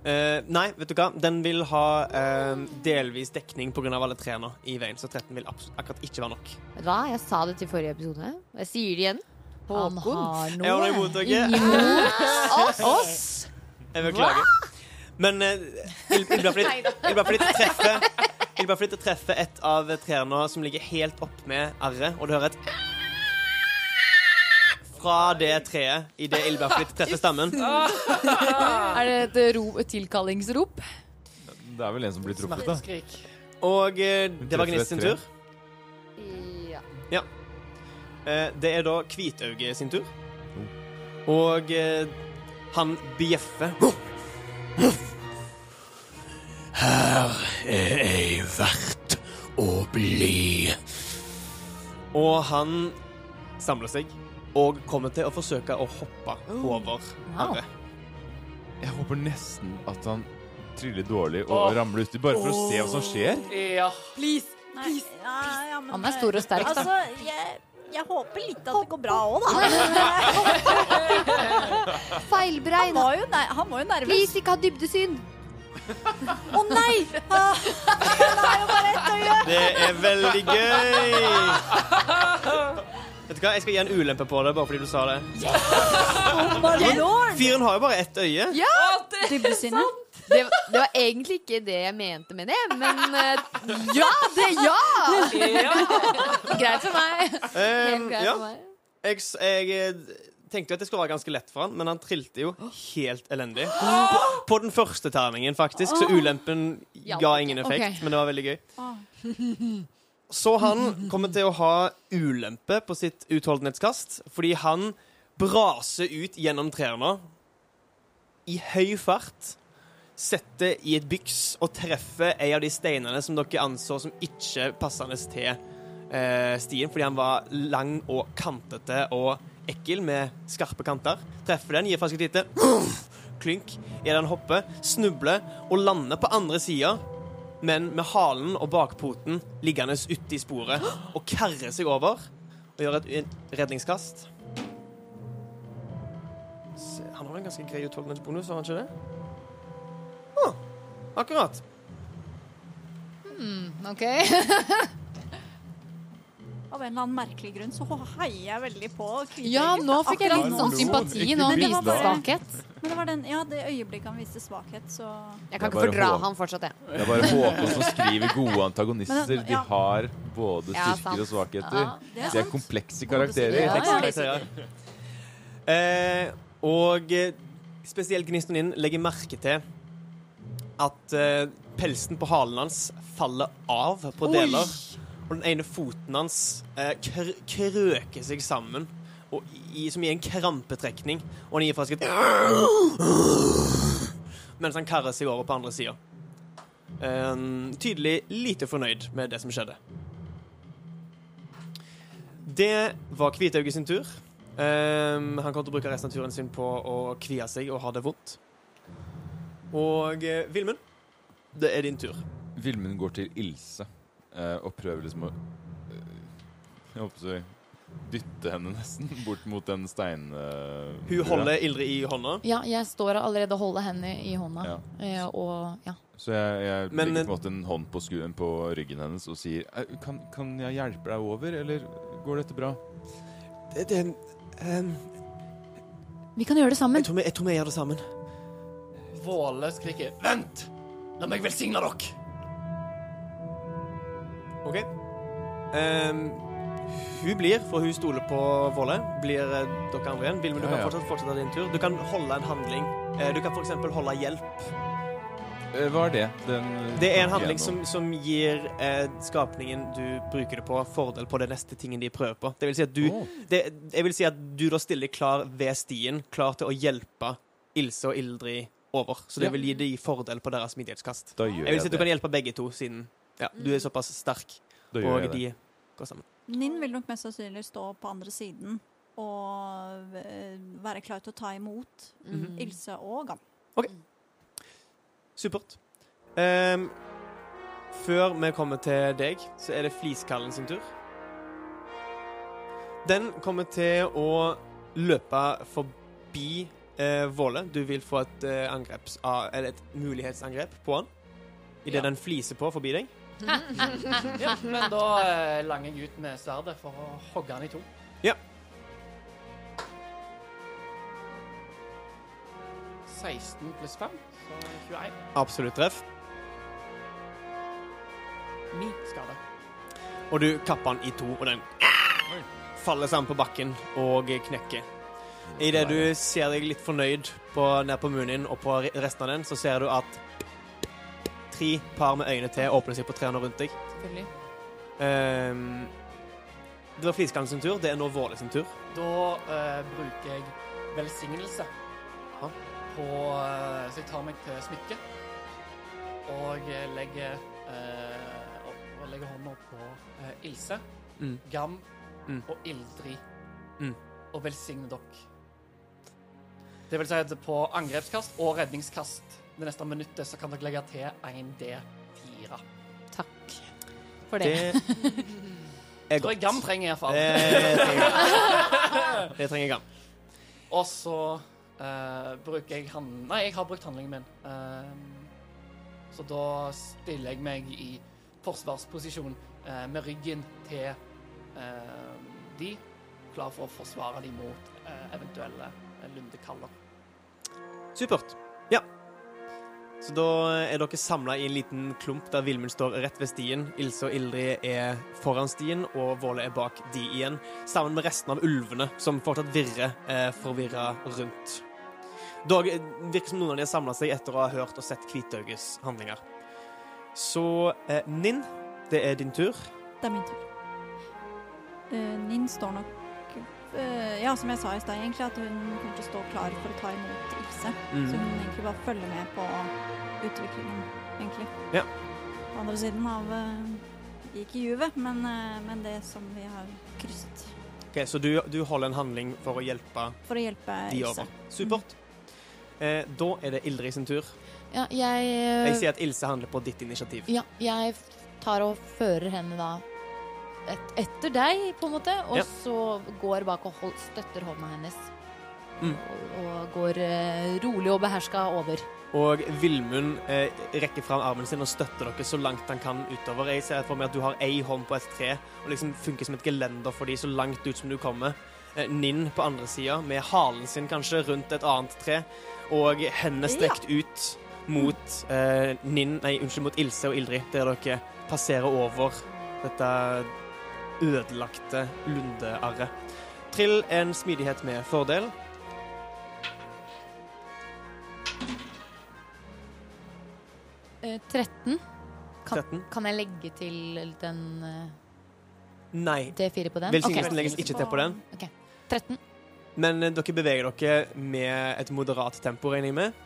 [0.03, 1.11] Eh, nei, vet du hva?
[1.15, 3.93] Den vil ha uh, delvis dekning pga.
[3.95, 6.51] alle trærne i veien, så 13 vil akkurat ikke være nok.
[6.75, 6.97] Vet du hva?
[7.13, 8.33] Jeg sa det til forrige episode.
[8.53, 9.21] og Jeg sier det igjen.
[9.69, 10.89] Han har Jeg noe noe.
[10.91, 11.47] imot dere.
[11.55, 13.15] Imot oss.
[13.95, 14.43] Jeg beklager.
[15.23, 18.07] Men uh, Ildblafflitt treffer
[18.59, 22.59] Ildblafflitt treffer et av trærne som ligger helt opp med arret, og du hører et
[25.03, 27.53] fra det treet idet Ildblafflitt treffer stammen.
[28.99, 30.83] Er det et, ro, et tilkallingsrop?
[31.73, 32.77] Det er vel en som blir truffet, da.
[32.79, 33.15] Smerteskrik.
[33.67, 35.21] Og eh, det var Gnist sin tur.
[37.13, 37.23] Ja.
[38.27, 40.07] Eh, det er da Hvitauge sin tur.
[41.31, 42.07] Og eh,
[42.75, 43.75] han bjeffer.
[46.83, 47.39] Her
[47.69, 49.19] er jeg verdt
[49.61, 50.73] å bli.
[52.19, 52.91] Og han
[53.63, 54.11] samler seg
[54.59, 56.99] og kommer til å forsøke å hoppe over
[57.37, 57.39] Wow.
[57.39, 57.65] arret.
[58.83, 60.25] Jeg håper nesten at han
[60.77, 63.37] triller dårlig og ramler uti, bare for å se hva som skjer.
[63.77, 63.91] Ja.
[64.17, 64.47] Please.
[64.75, 66.69] Nei, ja, ja, men, Han er stor og sterk, da.
[66.81, 66.97] Altså,
[67.27, 67.59] jeg,
[67.93, 69.53] jeg håper litt at det går bra òg, da.
[72.33, 74.09] Han var jo, nei, han var jo nervøs.
[74.09, 75.13] Please, ikke ha dybdesyn.
[76.57, 76.97] Å nei!
[77.29, 79.37] Ah, Han har jo bare ett øye.
[79.47, 81.03] Det er veldig gøy!
[83.33, 85.15] Vet du hva, Jeg skal gi en ulempe på det, bare fordi du sa det.
[86.61, 87.31] My lord.
[87.39, 88.49] Fyren har jo bare ett øye.
[88.59, 88.81] Ja,
[90.29, 90.41] Det,
[90.73, 93.41] det var egentlig ikke det jeg mente med det, men uh,
[93.97, 94.11] ja!
[94.37, 94.83] Det er ja!
[96.61, 97.39] Greit for meg.
[97.57, 98.35] Um, greit ja.
[98.35, 98.61] for meg.
[99.03, 100.21] Jeg, jeg eh,
[100.53, 103.33] tenkte jo at det skulle være ganske lett for han, men han trilte jo helt
[103.33, 103.67] elendig.
[103.81, 104.21] På,
[104.53, 106.69] på den første terningen, faktisk, så ulempen
[107.17, 108.05] ga ingen effekt, okay.
[108.05, 109.83] men det var veldig gøy.
[110.33, 111.75] Så han kommer til å ha
[112.09, 114.93] ulempe på sitt utholdenhetskast, fordi han
[115.41, 117.19] braser ut gjennom trærne
[118.49, 119.57] i høy fart,
[120.17, 124.71] setter i et byks og treffer en av de steinene som dere anså som ikke
[124.81, 129.35] passende til eh, stien, fordi han var lang og kantete og
[129.69, 131.21] ekkel med skarpe kanter.
[131.49, 132.47] Treffer den, gir faktisk et lite
[133.43, 136.97] klynk idet han hopper, snubler og lander på andre sida,
[137.63, 140.83] men med halen og bakpoten liggende ute i sporet
[141.15, 142.23] og karrer seg over
[142.73, 144.27] og gjør et redningskast.
[146.83, 148.89] Se, Han har en ganske grei utholdenhetsbonus, har han ikke det?
[150.43, 150.49] Å,
[151.23, 151.63] akkurat.
[153.29, 154.05] Hmm, OK.
[156.73, 157.85] Av en eller annen merkelig grunn så
[158.17, 159.51] heier jeg veldig på Kvitøyet.
[159.53, 161.45] Ja, nå fikk jeg litt sånn sympati nå.
[161.45, 162.55] han Men det var viste bare- svakhet.
[162.83, 165.05] Men det var den, ja, det øyeblikket han viste svakhet, så
[165.53, 166.73] Jeg kan ikke fordra han fortsatt, jeg.
[166.89, 169.27] Det er bare Håkon som skriver gode antagonister.
[169.29, 171.83] Men, De har både Ja, styrker og svakheter.
[171.85, 171.93] Ja.
[172.15, 174.17] det er De er komplekse karakterer.
[174.25, 174.39] ja.
[175.69, 177.33] Eh, og eh,
[177.87, 179.63] spesielt gnisten din legger merke til
[180.83, 181.47] at eh,
[181.79, 184.47] pelsen på halen hans faller av på Oi.
[185.29, 186.39] Og den ene foten hans
[186.77, 188.89] eh, kr krøker seg sammen,
[189.73, 191.23] i, som i en krampetrekning.
[191.51, 192.09] Og han gir faktisk et
[194.63, 195.97] Mens han karrer seg over på andre sida.
[197.01, 197.37] Eh,
[197.81, 199.79] tydelig lite fornøyd med det som skjedde.
[202.57, 204.05] Det var Kvitauge sin tur.
[204.59, 207.81] Ehm, han kommer til å bruke resten av turen sin på å kvie seg og
[207.81, 208.35] ha det vondt.
[209.73, 210.81] Og uh, Vilmund,
[211.57, 212.19] det er din tur.
[212.61, 214.02] Vilmund går til Ilse eh,
[214.65, 216.15] og prøver liksom å eh,
[216.95, 217.43] Jeg håper å si
[218.13, 220.31] dytte henne nesten bort mot den stein...
[220.33, 222.39] eh, Hun holder Ildrid i hånda.
[222.49, 224.63] Ja, jeg står allerede og holder henne i hånda.
[224.65, 224.79] Ja.
[225.05, 225.93] Eh, og ja.
[226.17, 229.29] Så jeg, jeg Men- legger på en måte en hånd på, skuen, på ryggen hennes
[229.29, 231.85] og sier «Eh, kan, kan jeg hjelpe deg over, eller
[232.25, 232.73] går dette bra?
[233.75, 234.01] Det, det,
[234.63, 234.93] um,
[236.39, 237.03] Vi kan gjøre det sammen.
[237.03, 238.01] jeg, tror vi, jeg tror vi gjør det sammen.
[239.25, 240.65] Våle skriker 'Vent!
[241.21, 242.22] La meg velsigne dere!'
[244.67, 244.79] OK.
[245.75, 246.23] Um,
[247.23, 248.39] hun blir, for hun stoler på
[248.77, 250.41] Våle, blir eh, dere andre igjen.
[250.43, 250.87] Vilmen, du Ja, kan ja.
[250.89, 251.69] fortsatt fortsette din tur.
[251.73, 252.85] Du kan holde en handling.
[253.21, 253.71] Eh, du kan f.eks.
[253.95, 254.43] holde hjelp.
[255.73, 256.25] Eh, Hva er det?
[256.49, 256.67] Den
[257.01, 260.05] Det er en handling som, som gir eh, skapningen du
[260.35, 262.53] bruker det på, fordel på det neste tingen de prøver på.
[262.61, 263.23] Det vil si at du, Å.
[263.49, 263.63] det,
[263.95, 267.37] jeg vil si at du da stiller klar ved stien, klar til å hjelpe
[267.79, 269.23] Ilse og Ildrid over.
[269.33, 269.55] Så det Ja.
[269.55, 271.37] vil gi de fordel på deres smidighetskast.
[271.39, 273.07] Da gjør Jeg vil si at du kan hjelpe begge to, siden
[273.41, 274.59] ja, du er såpass sterk,
[274.95, 275.33] og det.
[275.33, 275.55] de
[275.99, 276.25] går sammen.
[276.49, 278.81] Ninn vil nok mest sannsynlig stå på andre siden
[279.17, 282.59] og eh, være klar til å ta imot Mhm.
[282.61, 283.39] Ilse og Gam.
[285.37, 285.77] Supert.
[286.37, 286.91] Um,
[288.07, 290.81] før vi kommer til deg, så er det Fliskallen sin tur.
[293.09, 294.57] Den kommer til å
[294.95, 296.69] løpe forbi
[296.99, 297.65] eh, Våle.
[297.73, 301.07] Du vil få et, eh, angreps, eller et mulighetsangrep på han.
[301.85, 302.01] Idet Ja.
[302.03, 303.09] den fliser på forbi deg.
[304.43, 307.81] Ja, men da eh, langer jeg ut med sverdet for å hogge han i to.
[308.23, 308.37] Ja.
[313.23, 314.17] 16 pluss 5,
[314.49, 315.21] så 21.
[315.39, 316.03] Absolutt treff.
[318.81, 319.37] 9 skade.
[320.33, 321.61] Og du kapper den i to, og den
[322.83, 324.83] faller sammen på bakken og knekker.
[325.63, 329.35] Idet du ser deg litt fornøyd på, ned på munnen din og på resten av
[329.35, 330.19] den, så ser du at
[331.63, 333.71] tre par med øyne til åpner seg på trærne rundt deg.
[333.93, 334.25] Selvfølgelig.
[335.01, 335.87] Ehm,
[336.99, 337.79] det var Fliskallen sin tur.
[337.79, 338.67] Det er nå Våle sin tur.
[338.97, 339.09] Da
[339.57, 340.43] eh, bruker jeg
[340.97, 341.65] velsignelse
[342.43, 342.49] Ja.
[342.97, 344.99] på eh, Så jeg tar meg til smykket
[346.33, 347.33] og eh, legger
[347.69, 349.79] eh, og, og legger hånda på
[350.23, 350.79] eh, Ilse,
[351.21, 351.39] Mm.
[351.53, 351.79] Gam
[352.29, 352.43] Mm.
[352.49, 353.19] og Ildrid
[353.81, 353.95] Mm.
[354.35, 355.23] og velsigner dere.
[356.91, 359.23] Det vil si at på angrepskast og redningskast
[359.63, 362.59] det neste minuttet så kan dere legge til 1D4.
[363.15, 363.57] Takk
[364.31, 364.51] for det.
[366.13, 367.15] Det er Tror jeg Gam trenger iallfall.
[367.15, 369.31] Det fall.
[369.39, 369.85] Det trenger Gam.
[370.73, 373.07] Og så uh, bruker jeg han...
[373.31, 374.27] Nei, jeg har brukt handlingen min.
[374.45, 374.91] Uh,
[376.13, 376.45] så da
[376.77, 377.91] stiller jeg meg i
[378.45, 379.37] forsvarsposisjon
[379.69, 382.17] uh, med ryggen til eh,
[382.59, 382.75] de,
[383.33, 384.73] klar for å forsvare de mot
[385.15, 385.71] eventuelle
[386.17, 386.81] lundekaller.
[387.97, 388.35] Supert.
[388.73, 388.83] Ja.
[390.03, 390.27] Så da
[390.67, 393.69] er dere samla i en liten klump der Vilmund står rett ved stien.
[393.79, 397.37] Ilse og Ildrid er foran stien, og Våle er bak de igjen.
[397.71, 401.61] Sammen med resten av ulvene, som fortsatt virrer eh, forvirra rundt.
[402.51, 402.83] Dog eh,
[403.13, 405.77] virker som noen av de har samla seg etter å ha hørt og sett Kvitauges
[405.87, 406.19] handlinger.
[407.15, 407.47] Så
[407.87, 408.43] eh, Ninn,
[408.91, 409.55] det er din tur.
[410.01, 410.43] Det er min tur.
[411.93, 413.02] Eh, Ninn står nok
[414.23, 415.49] Ja, som jeg sa i stad, egentlig, at hun
[415.81, 417.73] kommer til å stå klar for å ta imot Ilse.
[417.93, 418.05] Mm.
[418.11, 419.47] Så hun egentlig bare følger med på
[420.29, 420.83] utviklingen,
[421.19, 421.47] egentlig.
[421.75, 421.83] Ja.
[422.53, 426.69] På andre siden av eh, Ikke juvet, men, eh, men det som vi har
[427.01, 427.47] krysset.
[427.91, 431.11] Ok, Så du, du holder en handling for å hjelpe For å hjelpe de Ilse.
[431.25, 431.33] over.
[431.53, 431.97] Supert.
[432.79, 434.25] Eh, da er det Ildrid sin tur.
[434.73, 437.25] Ja, jeg Jeg sier at Ilse handler på ditt initiativ.
[437.29, 437.95] Ja, jeg
[438.41, 439.75] tar og fører henne da
[440.69, 442.45] et, etter deg, på en måte, og Ja.
[442.45, 444.97] så går bak og hold, støtter hånda hennes.
[445.83, 445.97] Mm.
[445.97, 448.79] Og, og går eh, rolig og beherska over.
[449.19, 450.49] Og Vilmund eh,
[450.81, 453.51] rekker fram armen sin og støtter dere så langt han kan utover.
[453.51, 455.33] Jeg ser for meg at du har ei hånd på et tre
[455.65, 458.33] og liksom funker som et gelender for de så langt ut som du kommer.
[458.77, 462.23] Eh, Ninn på andre sida med halen sin kanskje rundt et annet tre,
[462.71, 463.57] og hendene Ja.
[463.59, 464.39] strekt ut
[464.69, 467.99] mot eh, Ninn Nei, unnskyld, mot Ilse og Ildrid, der dere
[468.31, 469.11] passerer over
[469.65, 469.91] dette
[471.01, 472.89] ødelagte lundearret.
[473.53, 475.29] Trill en smidighet med fordel.
[481.03, 481.79] Eh, 13.
[482.47, 482.83] Kan, 13.
[482.93, 484.87] kan jeg legge til den eh,
[485.93, 486.33] Nei.
[486.39, 486.95] D4 på den?
[486.95, 487.37] Velsignelsen okay.
[487.37, 488.17] legges ikke til på den.
[488.89, 489.19] 13.
[489.83, 493.21] Men eh, dere beveger dere med et moderat tempo, regner jeg med?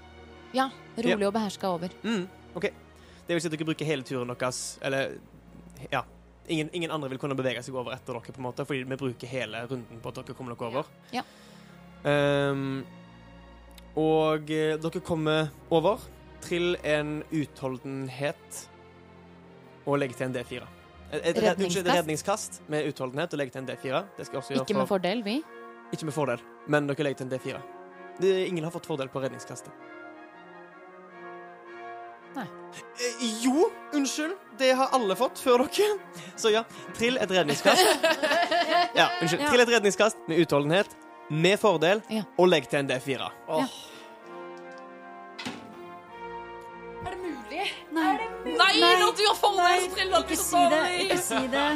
[0.57, 0.71] Ja.
[0.97, 1.93] Rolig og beherska over.
[2.03, 2.71] Mm, OK.
[3.27, 5.17] Det vil si at dere bruker hele turen deres Eller
[5.93, 6.05] ja.
[6.49, 8.99] Ingen, ingen andre vil kunne bevege seg over etter dere, på en måte, fordi vi
[9.01, 10.91] bruker hele runden på at dere kommer dere over.
[11.15, 11.23] Ja.
[12.07, 12.85] Um,
[13.99, 16.05] og eh, dere kommer over.
[16.47, 18.59] Trill en utholdenhet
[19.87, 20.67] og legger til en D4.
[21.07, 21.97] Et, et, red- unnskyld, et Redningskast?
[21.97, 24.03] redningskast med utholdenhet og legge til en D4.
[24.19, 25.37] Det skal også gjøre Ikke med for, fordel, vi.
[25.95, 27.61] ikke med fordel, men dere legger til en D4.
[28.21, 29.73] Det, ingen har fått fordel på redningskastet.
[32.37, 32.45] Nei.
[33.01, 34.35] Eh, jo, unnskyld.
[34.61, 35.99] Det har alle fått før dere.
[36.41, 36.65] Så ja,
[36.99, 38.07] trill et redningskast.
[38.97, 39.43] Ja, unnskyld.
[39.43, 39.49] Ja.
[39.51, 40.95] Trill et redningskast med utholdenhet,
[41.31, 42.23] med fordel, Ja.
[42.39, 43.27] og legg til en D4.
[43.49, 43.67] Ja.
[47.07, 47.67] Er det mulig?
[47.93, 48.13] Nei,
[48.47, 48.93] Nei, Nei.
[49.01, 50.81] når du har fordel, så triller du ikke så si det.
[51.05, 51.67] Ikke si det.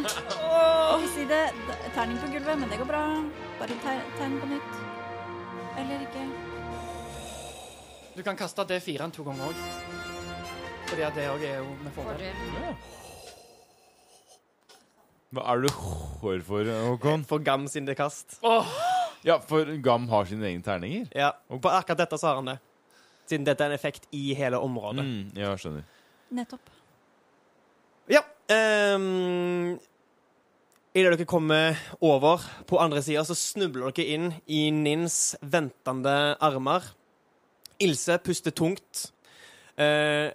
[0.96, 1.42] Ikke si det.
[1.94, 3.02] Terning på gulvet, men det går bra.
[3.61, 4.80] Bare te- tegn på nytt.
[5.78, 6.24] Eller ikke.
[8.16, 9.61] Du kan kaste D4-en to ganger òg.
[10.91, 12.38] Fordi at det òg er jo med fordel.
[15.30, 17.22] Hva er du hår for, Håkon?
[17.30, 18.41] For Gam sine kast.
[19.22, 21.07] Ja, for Gam har sine egne terninger.
[21.14, 22.57] Ja, og på akkurat dette så har han det.
[23.30, 25.05] Siden dette er en effekt i hele området.
[25.07, 25.86] Mm, ja, skjønner.
[26.34, 26.74] Nettopp.
[28.11, 28.24] Ja.
[28.51, 29.78] Um,
[30.91, 36.88] Idet dere kommer over på andre sida, så snubler dere inn i Nins ventende armer.
[37.78, 39.12] Ilse puster tungt.
[39.78, 40.34] Eh,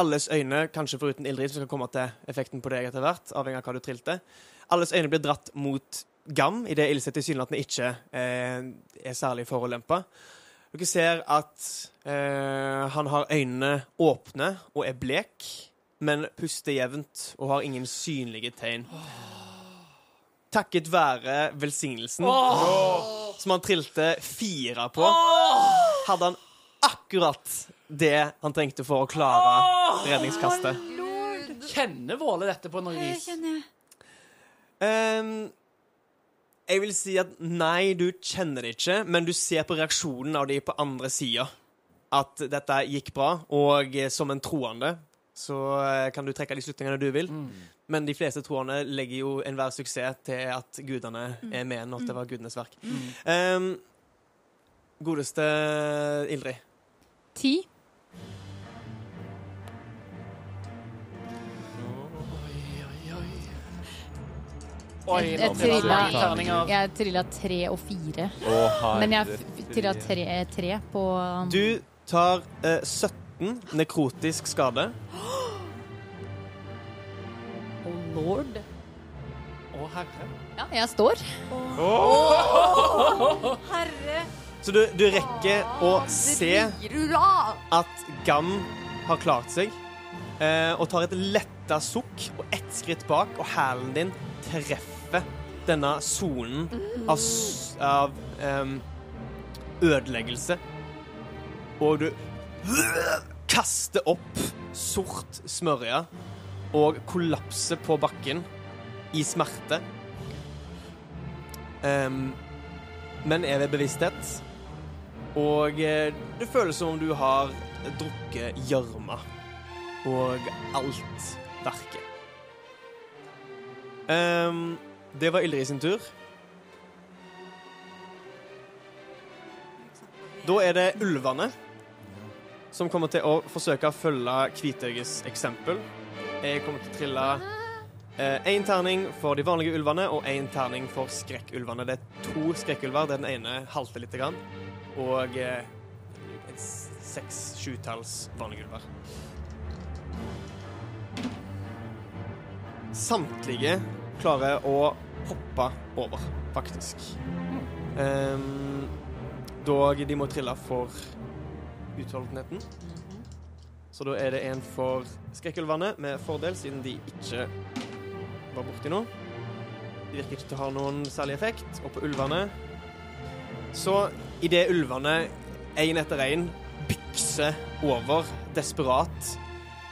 [0.00, 3.60] alles øyne, kanskje foruten Ildrid, som skal komme til effekten på deg etter hvert, avhengig
[3.60, 4.18] av hva du trilte.
[4.72, 8.68] Alles øyne blir dratt mot Gam, idet Ilse tilsynelatende ikke eh,
[9.02, 10.04] er særlig forulempa.
[10.72, 11.64] Dere ser at
[12.06, 15.48] eh, han har øynene åpne og er blek,
[16.00, 18.86] men puster jevnt og har ingen synlige tegn.
[20.52, 22.28] Takket være velsignelsen,
[23.42, 25.10] som han trilte fire på,
[26.06, 26.40] hadde han
[26.86, 27.52] akkurat
[27.88, 30.78] det han trengte for å klare redningskastet.
[31.72, 33.26] Kjenner Våle dette på noe vis?
[33.28, 33.62] kjenner jeg.
[36.82, 40.58] Vil si at nei, du kjenner det ikke, men du ser på reaksjonen av de
[40.64, 41.46] på andre sida
[42.12, 44.96] at dette gikk bra, og eh, som en troende
[45.36, 47.30] så eh, kan du trekke de slutningene du vil.
[47.92, 52.16] Men de fleste troende legger jo enhver suksess til at gudene er med når det
[52.16, 52.76] var gudenes verk.
[53.28, 53.72] Ehm,
[55.02, 55.46] godeste
[56.32, 56.60] Ildrid.
[57.34, 57.66] Ti.
[65.06, 68.30] Oi, Jeg- jeg trilla- Jeg trilla tre og fire.
[68.46, 69.26] Oh, Men jeg
[69.74, 74.92] trilla tre, tre på Du tar eh, 17 nekrotisk skade.
[77.84, 78.58] Oh lord.
[79.74, 80.26] Å, herre.
[80.56, 81.14] Ja, jeg står.
[83.72, 84.22] Herre
[84.62, 88.52] Så du, du rekker å se at Gam
[89.08, 89.72] har klart seg,
[90.38, 94.12] eh, og tar et letta sukk og ett skritt bak, og hælen din
[94.46, 95.26] treffer
[95.66, 96.68] denne sonen
[97.10, 97.24] av,
[97.82, 98.76] av em,
[99.82, 100.58] ødeleggelse.
[101.82, 102.08] Og du
[103.50, 104.44] kaster opp
[104.78, 106.04] sort smørje
[106.78, 108.44] og kollapser på bakken
[109.18, 109.82] i smerte.
[111.82, 112.30] Em,
[113.26, 114.38] men er ved bevissthet.
[115.38, 117.52] Og eh, det føles som om du har
[118.00, 119.16] drukket gjørma.
[120.08, 121.28] Og alt
[121.62, 122.08] verket.
[124.10, 124.76] Um,
[125.14, 126.02] det var Ildrid sin tur.
[130.42, 131.52] Da er det ulvene
[132.74, 135.78] som kommer til å forsøke å følge Kvitøyes eksempel.
[136.42, 137.26] Jeg kommer til å trille
[138.50, 141.86] én terning for de vanlige ulvene og én terning for skrekkulvene.
[141.86, 143.06] Det er to skrekkulver.
[143.06, 144.12] der Den ene halter litt.
[144.12, 144.34] Grann,
[145.00, 145.64] og eh,
[147.12, 148.86] seks-sjutalls vanlige ulver.
[152.92, 153.78] Samtlige
[154.20, 154.92] klarer å
[155.28, 157.00] hoppe over, faktisk.
[157.96, 158.84] Um,
[159.64, 160.92] dog de må trille for
[162.00, 162.60] utholdenheten.
[163.92, 167.46] Så da er det en for skrekkulvene med fordel, siden de ikke
[168.54, 169.04] var borti noe.
[170.12, 171.80] De virker ikke til å ha noen særlig effekt.
[171.84, 172.46] Og på ulvene
[173.72, 174.10] Så
[174.42, 175.28] idet ulvene
[175.78, 176.48] én etter én
[176.88, 177.54] bykser
[177.86, 178.26] over
[178.56, 179.30] desperat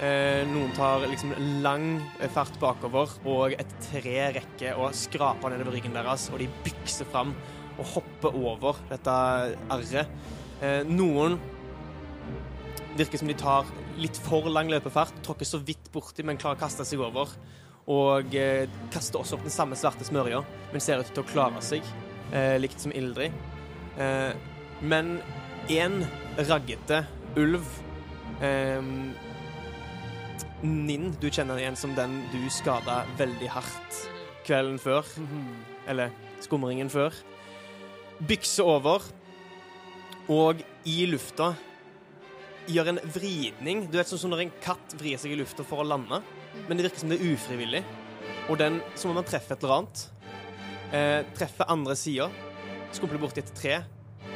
[0.02, 1.32] eh, Noen tar liksom
[1.64, 2.00] lang
[2.34, 7.34] fart bakover, og et tre rekker å skrape nedover ryggen deres, og de bykser fram
[7.80, 9.14] og hopper over dette
[9.72, 10.10] arret.
[10.60, 11.38] Eh, noen
[12.98, 13.68] virker som de tar
[14.00, 17.32] litt for lang løpefart, tråkker så vidt borti, men klarer å kaste seg over.
[17.90, 20.42] Og eh, kaster også opp den samme svarte smørja,
[20.72, 21.86] men ser ut til å klare seg,
[22.34, 23.34] eh, likt som Ildrid.
[24.00, 24.32] Eh,
[24.80, 25.18] men
[25.68, 26.00] én
[26.48, 27.02] raggete
[27.38, 27.66] ulv
[28.40, 28.80] eh,
[30.60, 34.00] Ninn, du kjenner igjen som den du skada veldig hardt
[34.44, 35.06] kvelden før.
[35.88, 36.12] Eller
[36.44, 37.16] skumringen før.
[38.28, 39.06] Bykser over,
[40.28, 41.54] og i lufta
[42.68, 43.86] gjør en vridning.
[43.88, 46.20] Du vet sånn som når en katt vrir seg i lufta for å lande.
[46.66, 47.82] Men det virker som det er ufrivillig.
[48.50, 50.00] og den, som om man treffer et eller annet,
[50.92, 52.28] eh, treffer andre sida,
[52.96, 53.80] skumper borti et tre,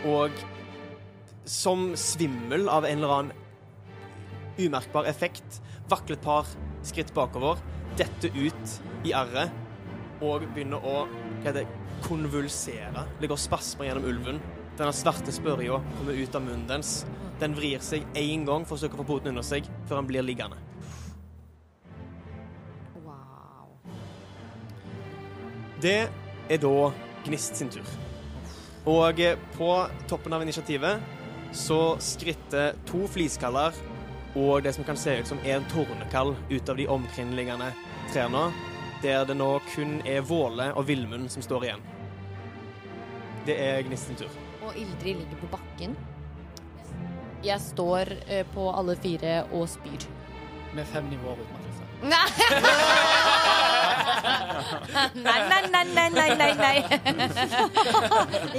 [0.08, 0.32] og
[1.48, 3.40] som svimmel av en eller annen
[4.58, 6.50] umerkbar effekt, vakler et par
[6.86, 7.60] skritt bakover,
[7.98, 8.76] detter ut
[9.06, 11.04] i arret og begynner å
[11.44, 11.66] det,
[12.04, 13.04] konvulsere.
[13.20, 14.40] Det går spasmer gjennom ulven.
[14.78, 17.02] Denne svarte spørja kommer ut av munnen dens.
[17.40, 20.08] Den vrir seg én gang for å søke å få poten under seg, før han
[20.08, 20.58] blir liggende.
[23.02, 23.74] Wow.
[25.82, 26.76] Det er da
[27.24, 28.03] Gnist sin tur.
[28.90, 29.70] Og eh, på
[30.08, 31.00] toppen av initiativet
[31.54, 33.76] så skritter to fliskaller
[34.34, 37.70] og det som kan se ut som en tornekall ut av de omkringliggende
[38.12, 38.48] trærne,
[39.02, 41.84] der det nå kun er Våle og Villmund som står igjen.
[43.46, 44.32] Det er Gnist tur.
[44.64, 45.96] Og Ildrid ligger på bakken.
[47.44, 50.08] Jeg står eh, på alle fire og spyr.
[50.74, 51.84] Med fem nivåer utmattelse.
[52.10, 53.13] Nei!
[55.14, 56.78] Nei, nei, nei, nei, nei, nei, nei.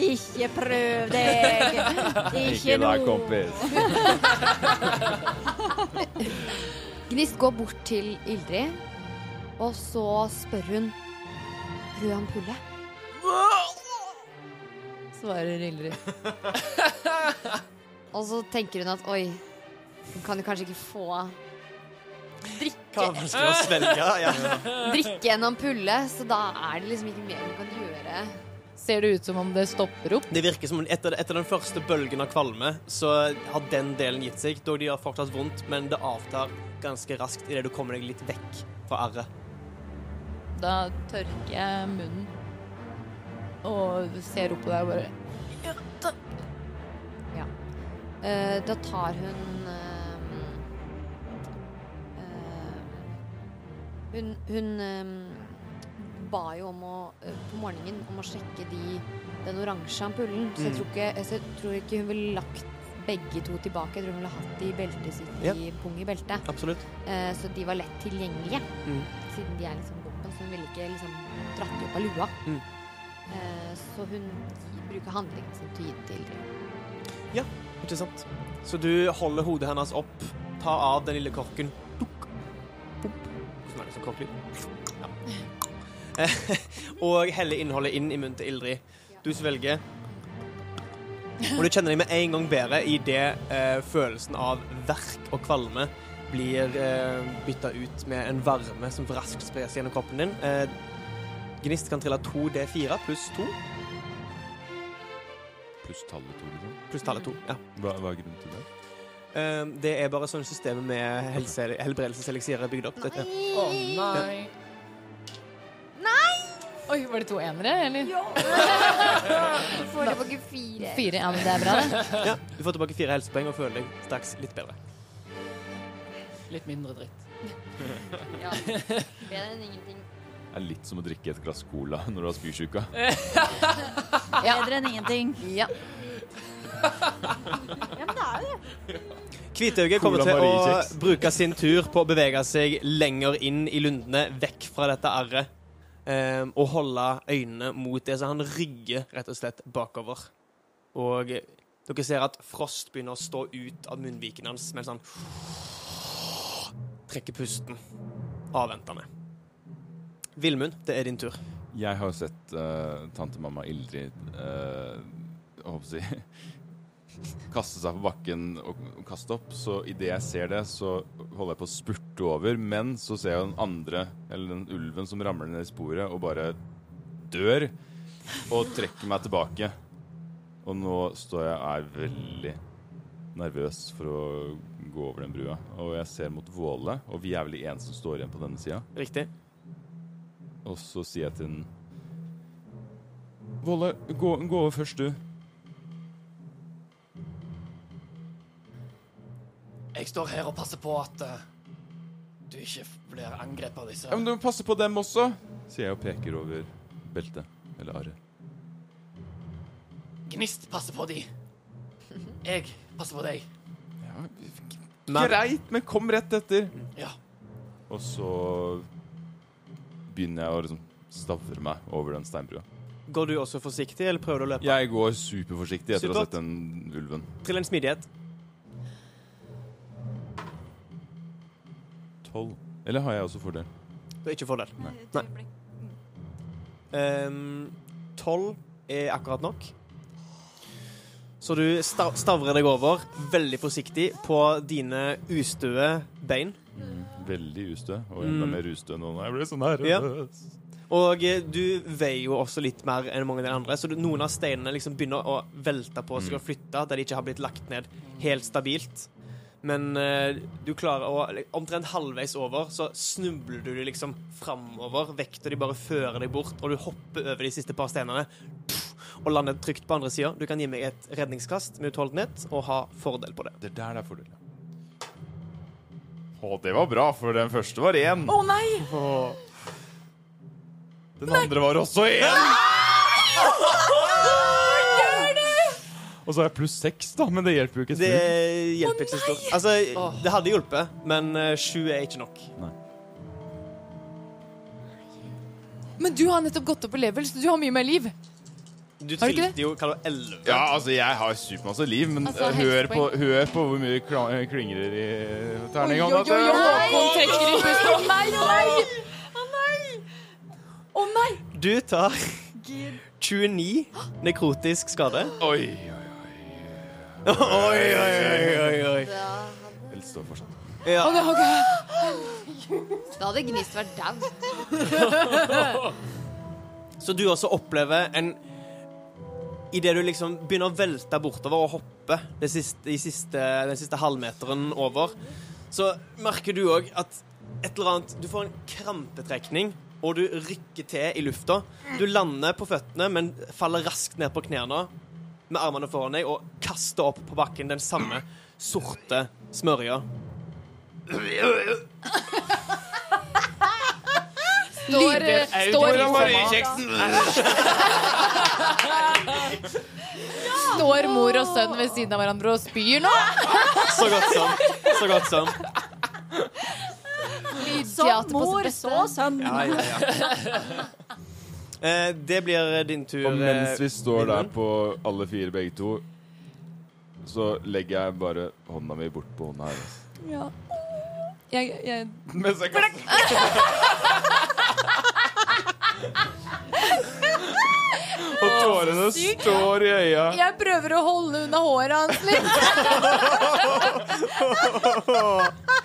[0.10, 1.30] Ikke prøv deg.
[2.34, 3.06] Ikke Ikke da, nå.
[3.08, 3.54] kompis.
[7.12, 8.72] Gnist går bort til Ildrid,
[9.62, 10.86] og så spør hun
[12.02, 12.56] Rød ampulle.
[15.22, 15.96] Svarer Ildrid.
[18.16, 19.24] Og så tenker hun at oi,
[20.14, 21.06] hun kan jo kanskje ikke få
[22.46, 24.08] Hva drikke, er vanskelig å svelge?
[24.26, 24.34] Ja.
[24.94, 26.40] drikke en ampulle, så da
[26.72, 28.26] er det liksom ikke mer du kan gjøre.
[28.86, 30.28] Ser det ut som om det stopper opp?
[30.36, 33.12] Det virker som etter, etter den første bølgen av kvalme, så
[33.54, 34.62] har den delen gitt seg.
[34.68, 38.24] Dog de har fortsatt vondt, men det avtar ganske raskt idet du kommer deg litt
[38.28, 39.42] vekk fra arret.
[40.62, 42.28] Da tørker jeg munnen
[43.66, 45.26] og ser opp på deg og bare
[48.26, 49.95] Eh, da tar hun eh,
[54.16, 55.12] Hun, hun um,
[56.32, 56.94] ba jo om å
[57.28, 59.00] eh, på morgenen om å sjekke de,
[59.46, 60.48] den oransje ampullen.
[60.56, 60.78] Så jeg Mm.
[60.80, 62.66] tror, ikke, jeg tror ikke hun ville lagt
[63.06, 64.00] begge to tilbake.
[64.00, 65.54] Jeg tror hun ville hatt de i beltet sitt Ja.
[65.54, 66.48] i pung i beltet.
[66.50, 66.86] Absolutt.
[67.06, 69.04] Eh, så de var lett tilgjengelige, Mm.
[69.36, 70.32] siden de er liksom våpen.
[70.32, 71.12] Så hun ville ikke liksom
[71.58, 72.28] dratt opp av lua.
[72.48, 72.62] Mm.
[73.36, 74.32] Eh, så hun
[74.90, 77.44] bruker handlingen sin til å gi den til ja,
[77.84, 78.26] Ikke sant?
[78.64, 80.24] Så du holder hodet hennes opp,
[80.62, 82.28] tar av den lille korken Dukk.
[83.02, 83.12] Pop.
[83.66, 84.30] Hvordan er det som korklyd?
[85.02, 85.08] Ja.
[87.08, 88.96] Og heller innholdet inn i munnen til Ildrid.
[89.26, 89.82] Du svelger.
[91.58, 95.42] Og du kjenner deg med en gang bedre i det eh, følelsen av verk og
[95.44, 95.88] kvalme
[96.32, 100.32] blir eh, bytta ut med en varme som raskt sprer seg gjennom kroppen din.
[100.46, 100.70] Eh,
[101.66, 103.46] Gnist kan trille 2D4 pluss 2,
[105.86, 106.74] Pluss tallet 2, liksom.
[106.92, 107.34] pluss tallet 2.
[107.50, 107.56] Ja.
[107.84, 108.64] Hva, hva er grunnen til det?
[109.36, 113.02] Eh, det er bare sånn systemet med helse, helbredelseseliksier er bygd opp.
[113.04, 113.26] Dette.
[113.26, 114.46] Å nei.
[116.06, 116.32] Nei
[116.94, 118.06] Oi, var det to enere, eller?
[118.12, 118.22] Ja!
[118.36, 120.92] Du får tilbake fire.
[120.96, 122.02] Fire, ja, men det er bra, det.
[122.30, 124.76] Ja, du får tilbake fire helsepoeng og føler deg straks litt bedre.
[126.54, 127.22] Litt mindre dritt.
[128.42, 128.52] Ja.
[128.54, 129.98] Bedre enn ingenting.
[130.46, 132.86] Det er litt som å drikke et glass cola når du har spysjuka.
[134.46, 135.34] Bedre enn ingenting.
[135.52, 135.68] Ja.
[136.76, 138.58] Ja, men det er jo
[138.90, 139.02] det.
[139.56, 144.28] Hvitøyet kommer til å bruke sin tur på å bevege seg lenger inn i lundene,
[144.42, 145.54] vekk fra dette arret,
[146.04, 150.28] um, og holde øynene mot det, så han rygger rett og slett bakover.
[151.00, 151.48] Og eh,
[151.88, 155.02] dere ser at frost begynner å stå ut av munnviken hans mens han
[157.12, 157.80] trekker pusten
[158.56, 159.08] avventende.
[160.40, 161.36] Vilmund, det er din tur.
[161.80, 165.00] Jeg har sett uh, tante mamma Ildrid uh,
[165.66, 166.02] jeg håper si
[167.56, 169.50] kaste seg på bakken og, kaste opp.
[169.56, 170.98] Så idet jeg ser det, så
[171.38, 172.60] holder jeg på å spurte over.
[172.60, 176.22] Men så ser jeg den andre, eller den ulven som ramler ned i sporet og
[176.26, 176.52] bare
[177.34, 177.70] dør.
[178.56, 179.72] Og trekker meg tilbake.
[180.66, 182.56] Og nå står jeg er veldig
[183.36, 184.22] nervøs for å
[184.96, 185.58] gå over den brua.
[185.84, 188.42] Og jeg ser mot Våle, og vi er vel de eneste som står igjen på
[188.42, 188.82] denne sida.
[188.98, 189.28] Riktig.
[190.66, 191.66] Og så sier jeg til den
[193.66, 195.25] Våle, gå, gå over først, du.
[199.96, 201.38] Jeg står her og passer på at uh,
[202.52, 202.84] du ikke
[203.14, 204.10] blir angrepet av disse.
[204.12, 205.30] Ja, men du må passe på dem også,
[205.72, 206.66] sier jeg og peker over
[207.16, 207.48] beltet.
[207.80, 208.22] Eller arret.
[210.32, 211.22] Gnist passer på de.
[212.46, 212.66] Jeg
[212.98, 213.44] passer på deg.
[214.06, 214.26] Ja,
[215.06, 216.68] Men, greit, men kom rett etter.
[216.98, 217.12] Ja.
[217.94, 218.30] Og så
[220.16, 220.82] begynner jeg å liksom
[221.16, 222.64] stavre meg over den steinbrua.
[223.16, 224.68] går du også forsiktig, eller prøver du å løpe?
[224.68, 226.50] Jeg går superforsiktig etter å ha sett den
[226.96, 227.24] ulven.
[227.48, 228.08] Trill en smidighet.
[232.36, 232.52] Tolv.
[232.86, 233.64] Eller har jeg også fordel?
[234.20, 234.72] Du har ikke fordel.
[234.84, 234.92] Nei.
[235.16, 235.46] Nei.
[236.96, 237.72] Ehm,
[238.20, 238.56] Tolv
[238.90, 239.64] er akkurat nok.
[241.40, 246.54] Så du sta- stavrer deg over veldig forsiktig på dine ustøe bein.
[247.28, 248.52] Veldig ustø, og enda Mm.
[248.52, 249.88] mer ustø nå når jeg blir så nervøs.
[249.88, 250.00] Ja.
[250.92, 253.96] Og eh, du veier jo også litt mer enn mange av de andre, så du,
[253.96, 256.36] noen av steinene liksom begynner å velte på seg Mm.
[256.36, 257.86] og flytte der de ikke har blitt lagt ned
[258.22, 259.08] helt stabilt.
[259.66, 261.26] Men eh, du klarer å
[261.58, 265.16] Omtrent halvveis over så snubler du liksom framover.
[265.18, 268.28] Vekta de bare fører deg bort, og du hopper over de siste par steinene
[268.70, 268.92] pff,
[269.24, 270.36] og lander trygt på andre sida.
[270.38, 273.56] Du kan gi meg et redningskast med utholdenhet og ha fordel på det.
[273.64, 274.30] Det er der det er fordel.
[276.46, 278.28] Å, det var bra, for den første var én.
[278.30, 278.66] Å nei!
[281.24, 282.42] Den andre var også én.
[286.26, 287.98] Og så har jeg pluss seks, da, men det hjelper jo ikke.
[288.00, 288.14] Det
[288.80, 289.44] hjelper ikke så stort.
[289.54, 289.74] Altså,
[290.26, 292.40] det hadde hjulpet, men eh, sju er ikke nok.
[296.02, 298.08] Men du har nettopp gått opp i level, så du har mye mer liv.
[299.06, 299.62] Du Har du ikke det?
[299.62, 300.40] jo hva da, elleve.
[300.48, 304.00] Ja, altså, jeg har supermasse liv, men Altså, eh, hør, på, hør på hvor mye
[304.08, 306.08] kla- klingrer i Oi, terninga.
[306.10, 308.08] oi, oi, oi, trekker i pusten.
[308.10, 308.68] Nei, å nei!
[309.36, 309.78] Å nei!
[310.96, 311.30] Å nei!
[311.68, 312.18] Du tar
[313.20, 313.86] 29
[314.26, 315.26] nekrotisk skade.
[315.46, 315.95] Oi, oi,
[317.26, 319.06] Oi, oi, oi, oi, oi.
[319.90, 320.52] Det står fortsatt.
[320.86, 321.08] Ja.
[321.10, 321.56] Å, okay.
[323.18, 324.14] Da hadde Gnist vært dau.
[327.02, 328.36] Så du også opplever en
[329.76, 333.98] Idet du liksom begynner å velte bortover og hoppe det siste, de siste, den siste
[334.00, 335.12] halvmeteren over,
[335.74, 335.90] så
[336.24, 337.10] merker du òg at
[337.66, 339.74] et eller annet Du får en krampetrekning,
[340.06, 341.60] og du rykker til i lufta.
[341.98, 344.86] Du lander på føttene, men faller raskt ned på knærne
[345.50, 348.22] med armene foran deg og kaster opp på bakken den samme
[348.58, 350.02] sorte smørja.
[354.86, 355.98] Står, eh, står,
[360.76, 363.14] står mor og sønn ved siden av hverandre og spyr nå?
[363.96, 364.50] Så godt som.
[365.00, 365.50] Så godt som.
[367.96, 369.16] Som på mor, så beste.
[369.16, 369.42] sønn.
[369.42, 371.05] Ja, ja, ja.
[371.82, 373.26] Eh, det blir din tur.
[373.28, 376.00] Og mens vi eh, står der på alle fire begge to,
[377.26, 380.00] så legger jeg bare hånda mi bort på hånda hennes.
[380.32, 380.50] Ja.
[381.52, 382.92] Jeg, jeg Mens jeg kaster
[388.46, 390.26] Og tårene står i øya.
[390.38, 392.46] Jeg prøver å holde unna håret hans litt.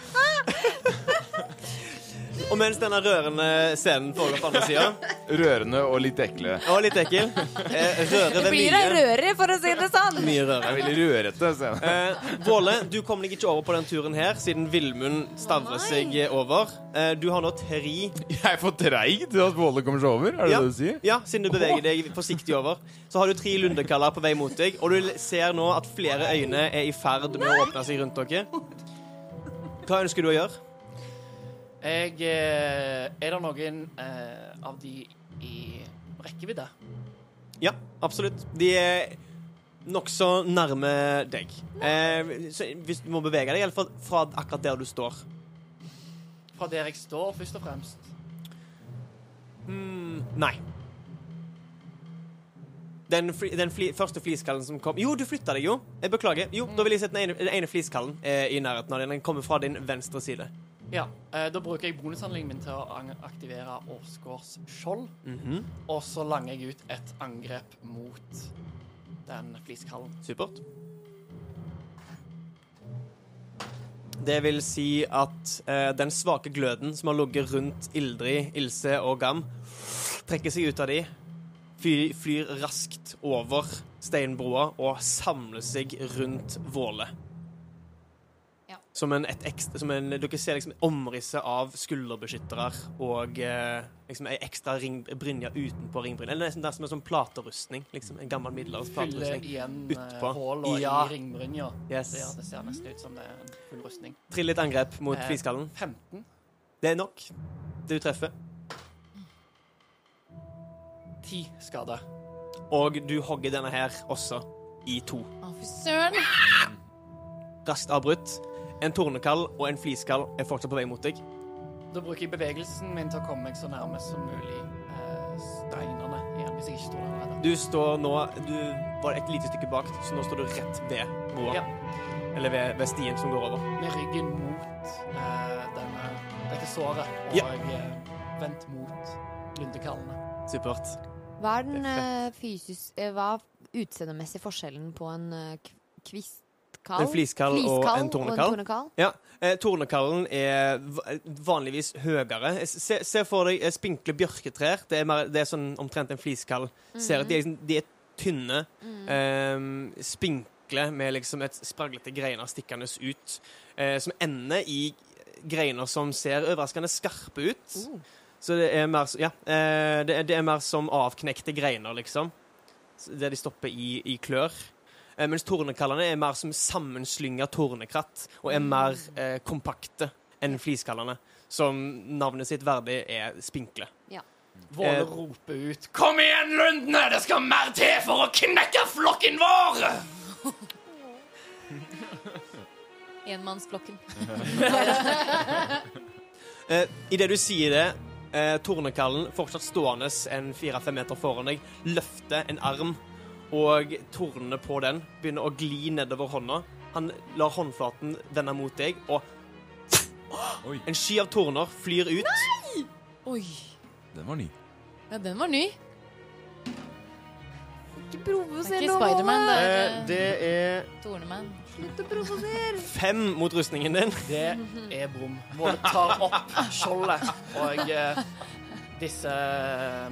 [2.51, 3.45] Og mens denne rørende
[3.79, 4.87] scenen foregår på andre sida,
[5.31, 6.57] Rørende og litt ekle.
[6.73, 8.89] og litt ekkel eh, Røre ved Blir det mye.
[8.97, 10.19] rørig, for å si det sånn?
[10.27, 10.73] Mye Det er røre.
[10.81, 11.51] veldig rørete.
[11.93, 16.17] Eh, Våle, du kom deg ikke over på den turen her, siden Villmund stavrer seg
[16.35, 16.73] over.
[16.91, 20.35] Eh, du har nå tre Jeg er for treig til at Våle kommer seg over,
[20.35, 20.61] er det Ja.
[20.65, 20.99] det du sier?
[21.07, 22.83] Ja, siden du beveger deg forsiktig over.
[23.09, 26.27] Så har du tre lundekaller på vei mot deg, og du ser nå at flere
[26.35, 28.43] øyne er i ferd med å åpne seg rundt dere.
[29.87, 30.59] Hva ønsker du å gjøre?
[31.81, 35.01] Jeg eh, Er det noen eh, av de
[35.41, 35.81] i
[36.21, 36.67] rekkevidde?
[37.65, 37.73] Ja,
[38.05, 38.45] absolutt.
[38.57, 39.15] De er
[39.89, 40.91] nokså nærme
[41.33, 41.53] deg.
[41.81, 45.17] Eh, så hvis du må bevege deg, eller fra, fra akkurat der du står.
[46.59, 48.11] Fra der jeg står, først og fremst.
[49.69, 50.55] Mm, nei.
[53.11, 55.81] Den, fli, den fli, første fliskallen som kom Jo, du flytta deg jo.
[56.03, 56.53] Jeg beklager.
[56.55, 59.01] Jo, da vil jeg si at den ene, den ene fliskallen er i nærheten av
[59.03, 59.17] den.
[59.17, 60.47] Den kommer fra din venstre side.
[60.91, 65.09] Ja, eh, Da bruker jeg bonushandlingen min til å aktivere Åsgårds skjold.
[65.25, 65.65] -hmm.
[65.89, 68.51] Og så langer jeg ut et angrep mot
[69.29, 70.11] den fliskallen.
[70.23, 70.61] Supert.
[74.27, 79.21] Det vil si at eh, den svake gløden som har ligget rundt Ildrid, Ilse og
[79.21, 79.45] Gam,
[80.27, 81.07] trekker seg ut av de,
[81.81, 83.65] flyr, flyr raskt over
[84.01, 87.09] steinbroa og samler seg rundt Våle.
[88.93, 92.65] Som en, et ekstra, som en, dere ser liksom omrisset av skulderbeskyttere
[93.07, 96.35] og eh, liksom ei ekstra ring, brynje utenpå ringbrynja.
[96.35, 97.85] Eller nesten det som en sånn platerustning.
[97.95, 99.47] Liksom, en gammel middelalders Fyller platerustning.
[99.47, 100.33] igjen Utpå.
[100.35, 101.05] og Ja.
[101.07, 101.71] i ringbrynja.
[101.89, 102.11] Yes.
[102.17, 104.17] Det, det ser nesten ut som det er en full rustning.
[104.35, 105.71] Trill litt angrep mot Eh, fiskallen.
[105.79, 106.25] 15.
[106.83, 107.23] Det er nok.
[107.87, 108.35] Du treffer.
[111.23, 112.03] 10 skader.
[112.75, 114.43] Og du hogger denne her også
[114.91, 115.23] i to.
[115.47, 116.17] Å, fy søren.
[117.69, 118.41] Raskt avbrutt.
[118.83, 121.19] En tornekall og en fliskall er fortsatt på vei mot deg.
[121.95, 126.21] Da bruker jeg bevegelsen min til å komme meg så nærme som mulig eh, steinene
[126.39, 127.35] igjen, hvis jeg ikke står der.
[127.45, 128.13] Du står nå
[128.47, 128.55] Du
[129.03, 131.57] var et lite stykke bak, så nå står du rett ved broa.
[131.59, 131.65] Ja.
[132.37, 133.65] Eller ved, ved stien som går over.
[133.83, 136.09] Med ryggen mot eh, denne,
[136.53, 137.11] dette såret.
[137.33, 137.49] Og Ja.
[137.59, 137.89] eh,
[138.37, 139.15] oppvendt mot
[139.59, 140.21] lundekallene.
[140.49, 140.95] Supert.
[141.41, 142.93] Hva er den eh, fysis...
[142.97, 145.71] eh, hva er utseendemessig forskjellen på en uh,
[146.89, 148.55] En fliskall og en tornekall.
[148.55, 148.87] tornekall?
[148.99, 149.11] Ja,
[149.41, 150.81] eh, Tornekallen er
[151.47, 152.55] vanligvis høyere.
[152.67, 154.87] Se, se for deg eh, spinkle bjørketrær.
[154.89, 156.71] Det er, mer, det er sånn omtrent en fliskall.
[156.95, 158.65] Mm de, er liksom, de er tynne,
[159.13, 159.69] eh,
[160.05, 163.39] spinkle med liksom et spraglete greiner stikkende ut.
[163.77, 164.95] Eh, som ender i
[165.49, 167.79] greiner som ser overraskende skarpe ut.
[168.41, 172.33] Så det er mer, ja, eh, det, det er mer som avknekte greiner, liksom.
[173.09, 174.53] Der de stopper i, i klør.
[175.21, 180.09] Eh, mens tornekallene er mer som sammenslynga tornekratt, og er mer eh, kompakte
[180.41, 181.19] enn fliskallene.
[181.51, 181.77] Som
[182.17, 183.91] navnet sitt verdig er spinkle.
[184.71, 187.11] Våle Eh, roper ut 'Kom igjen, lundene!
[187.11, 189.85] Det skal mer til for å knekke flokken vår!'
[193.35, 193.99] Enmannsflokken.
[196.71, 197.95] Eh, Idet du sier det,
[198.33, 202.93] eh, tornekallen fortsatt stående en fire-fem meter foran deg, løfter en arm,
[203.53, 206.63] og tornene på den begynner å gli nedover hånda.
[206.95, 209.23] Han lar håndflaten vende mot deg, og
[210.69, 212.27] Oi, en sky av torner flyr ut.
[213.27, 213.43] Oi.
[214.15, 214.47] den var ny.
[215.11, 215.65] Ja, den var ny.
[218.11, 221.51] Ikke Det er ikke Spiderman, det Eh, er det er Tornemann.
[221.75, 222.79] Slutt å provosere!
[222.83, 224.11] fem mot rustningen din.
[224.29, 224.59] Det
[224.91, 225.39] er brom.
[225.59, 228.23] Målet tar opp skjoldet, og eh,
[229.01, 230.11] disse eh,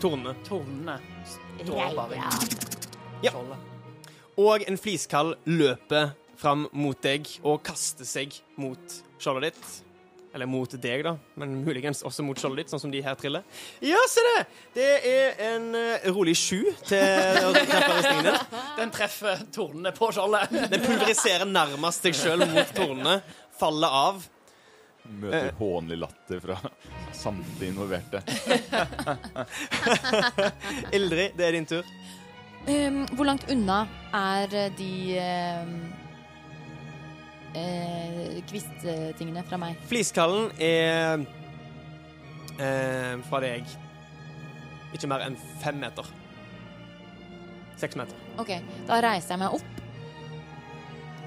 [0.00, 0.98] Tornene.
[3.24, 3.32] Ja.
[4.36, 9.74] Og en fliskall løper fram mot deg og kaster seg mot skjoldet ditt.
[10.36, 13.46] Eller mot deg, da, men muligens også mot skjoldet ditt, sånn som de her triller.
[13.80, 14.42] Ja, se det!
[14.74, 18.60] Det er en uh, rolig sju til å treffe rustningen din.
[18.76, 20.52] Den treffer tornene på skjoldet.
[20.74, 23.22] Den pulveriserer nærmest deg sjøl mot tornene,
[23.56, 24.26] faller av.
[25.20, 26.56] Møter hånlig latter fra
[27.22, 28.22] samtlige involverte.
[30.96, 31.94] Ildrid, det er din tur.
[32.66, 33.84] Um, hvor langt unna
[34.16, 34.92] er eh, de
[35.22, 35.74] um,
[37.54, 39.78] uh, kvisttingene fra meg?
[39.86, 41.22] Fliskallen er
[42.58, 43.76] uh, fra deg
[44.96, 46.10] ikke mer enn fem meter.
[47.76, 48.16] Seks meter.
[48.40, 48.56] Ok,
[48.88, 49.75] da reiser jeg meg opp.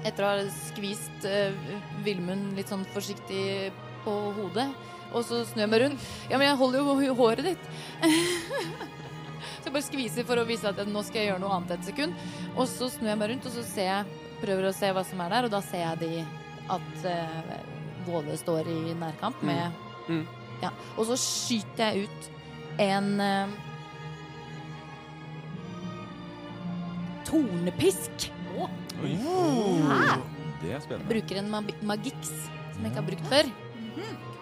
[0.06, 1.74] Etter å ha skvist uh,
[2.06, 3.70] Vilmund litt sånn forsiktig
[4.04, 4.68] på hodet.
[5.10, 6.08] Og så snur jeg meg rundt.
[6.30, 7.68] Ja, men jeg holder jo håret ditt.
[9.60, 11.90] så jeg bare skviser for å vise at nå skal jeg gjøre noe annet et
[11.90, 12.26] sekund.
[12.54, 15.20] Og så snur jeg meg rundt, og så ser jeg, prøver å se hva som
[15.26, 16.24] er der, og da ser jeg de
[16.70, 17.54] at uh,
[18.06, 20.24] Våle står i nærkamp med Mm.
[20.62, 20.72] Ja.
[20.98, 22.30] Og så skyter jeg ut
[22.82, 23.52] en eh,
[27.28, 28.30] tornepisk.
[28.58, 29.14] Oi.
[29.16, 30.16] Hæ?
[30.60, 31.08] Det er spennende.
[31.08, 32.30] Bruker en mag magix
[32.74, 33.50] som jeg ikke har brukt før.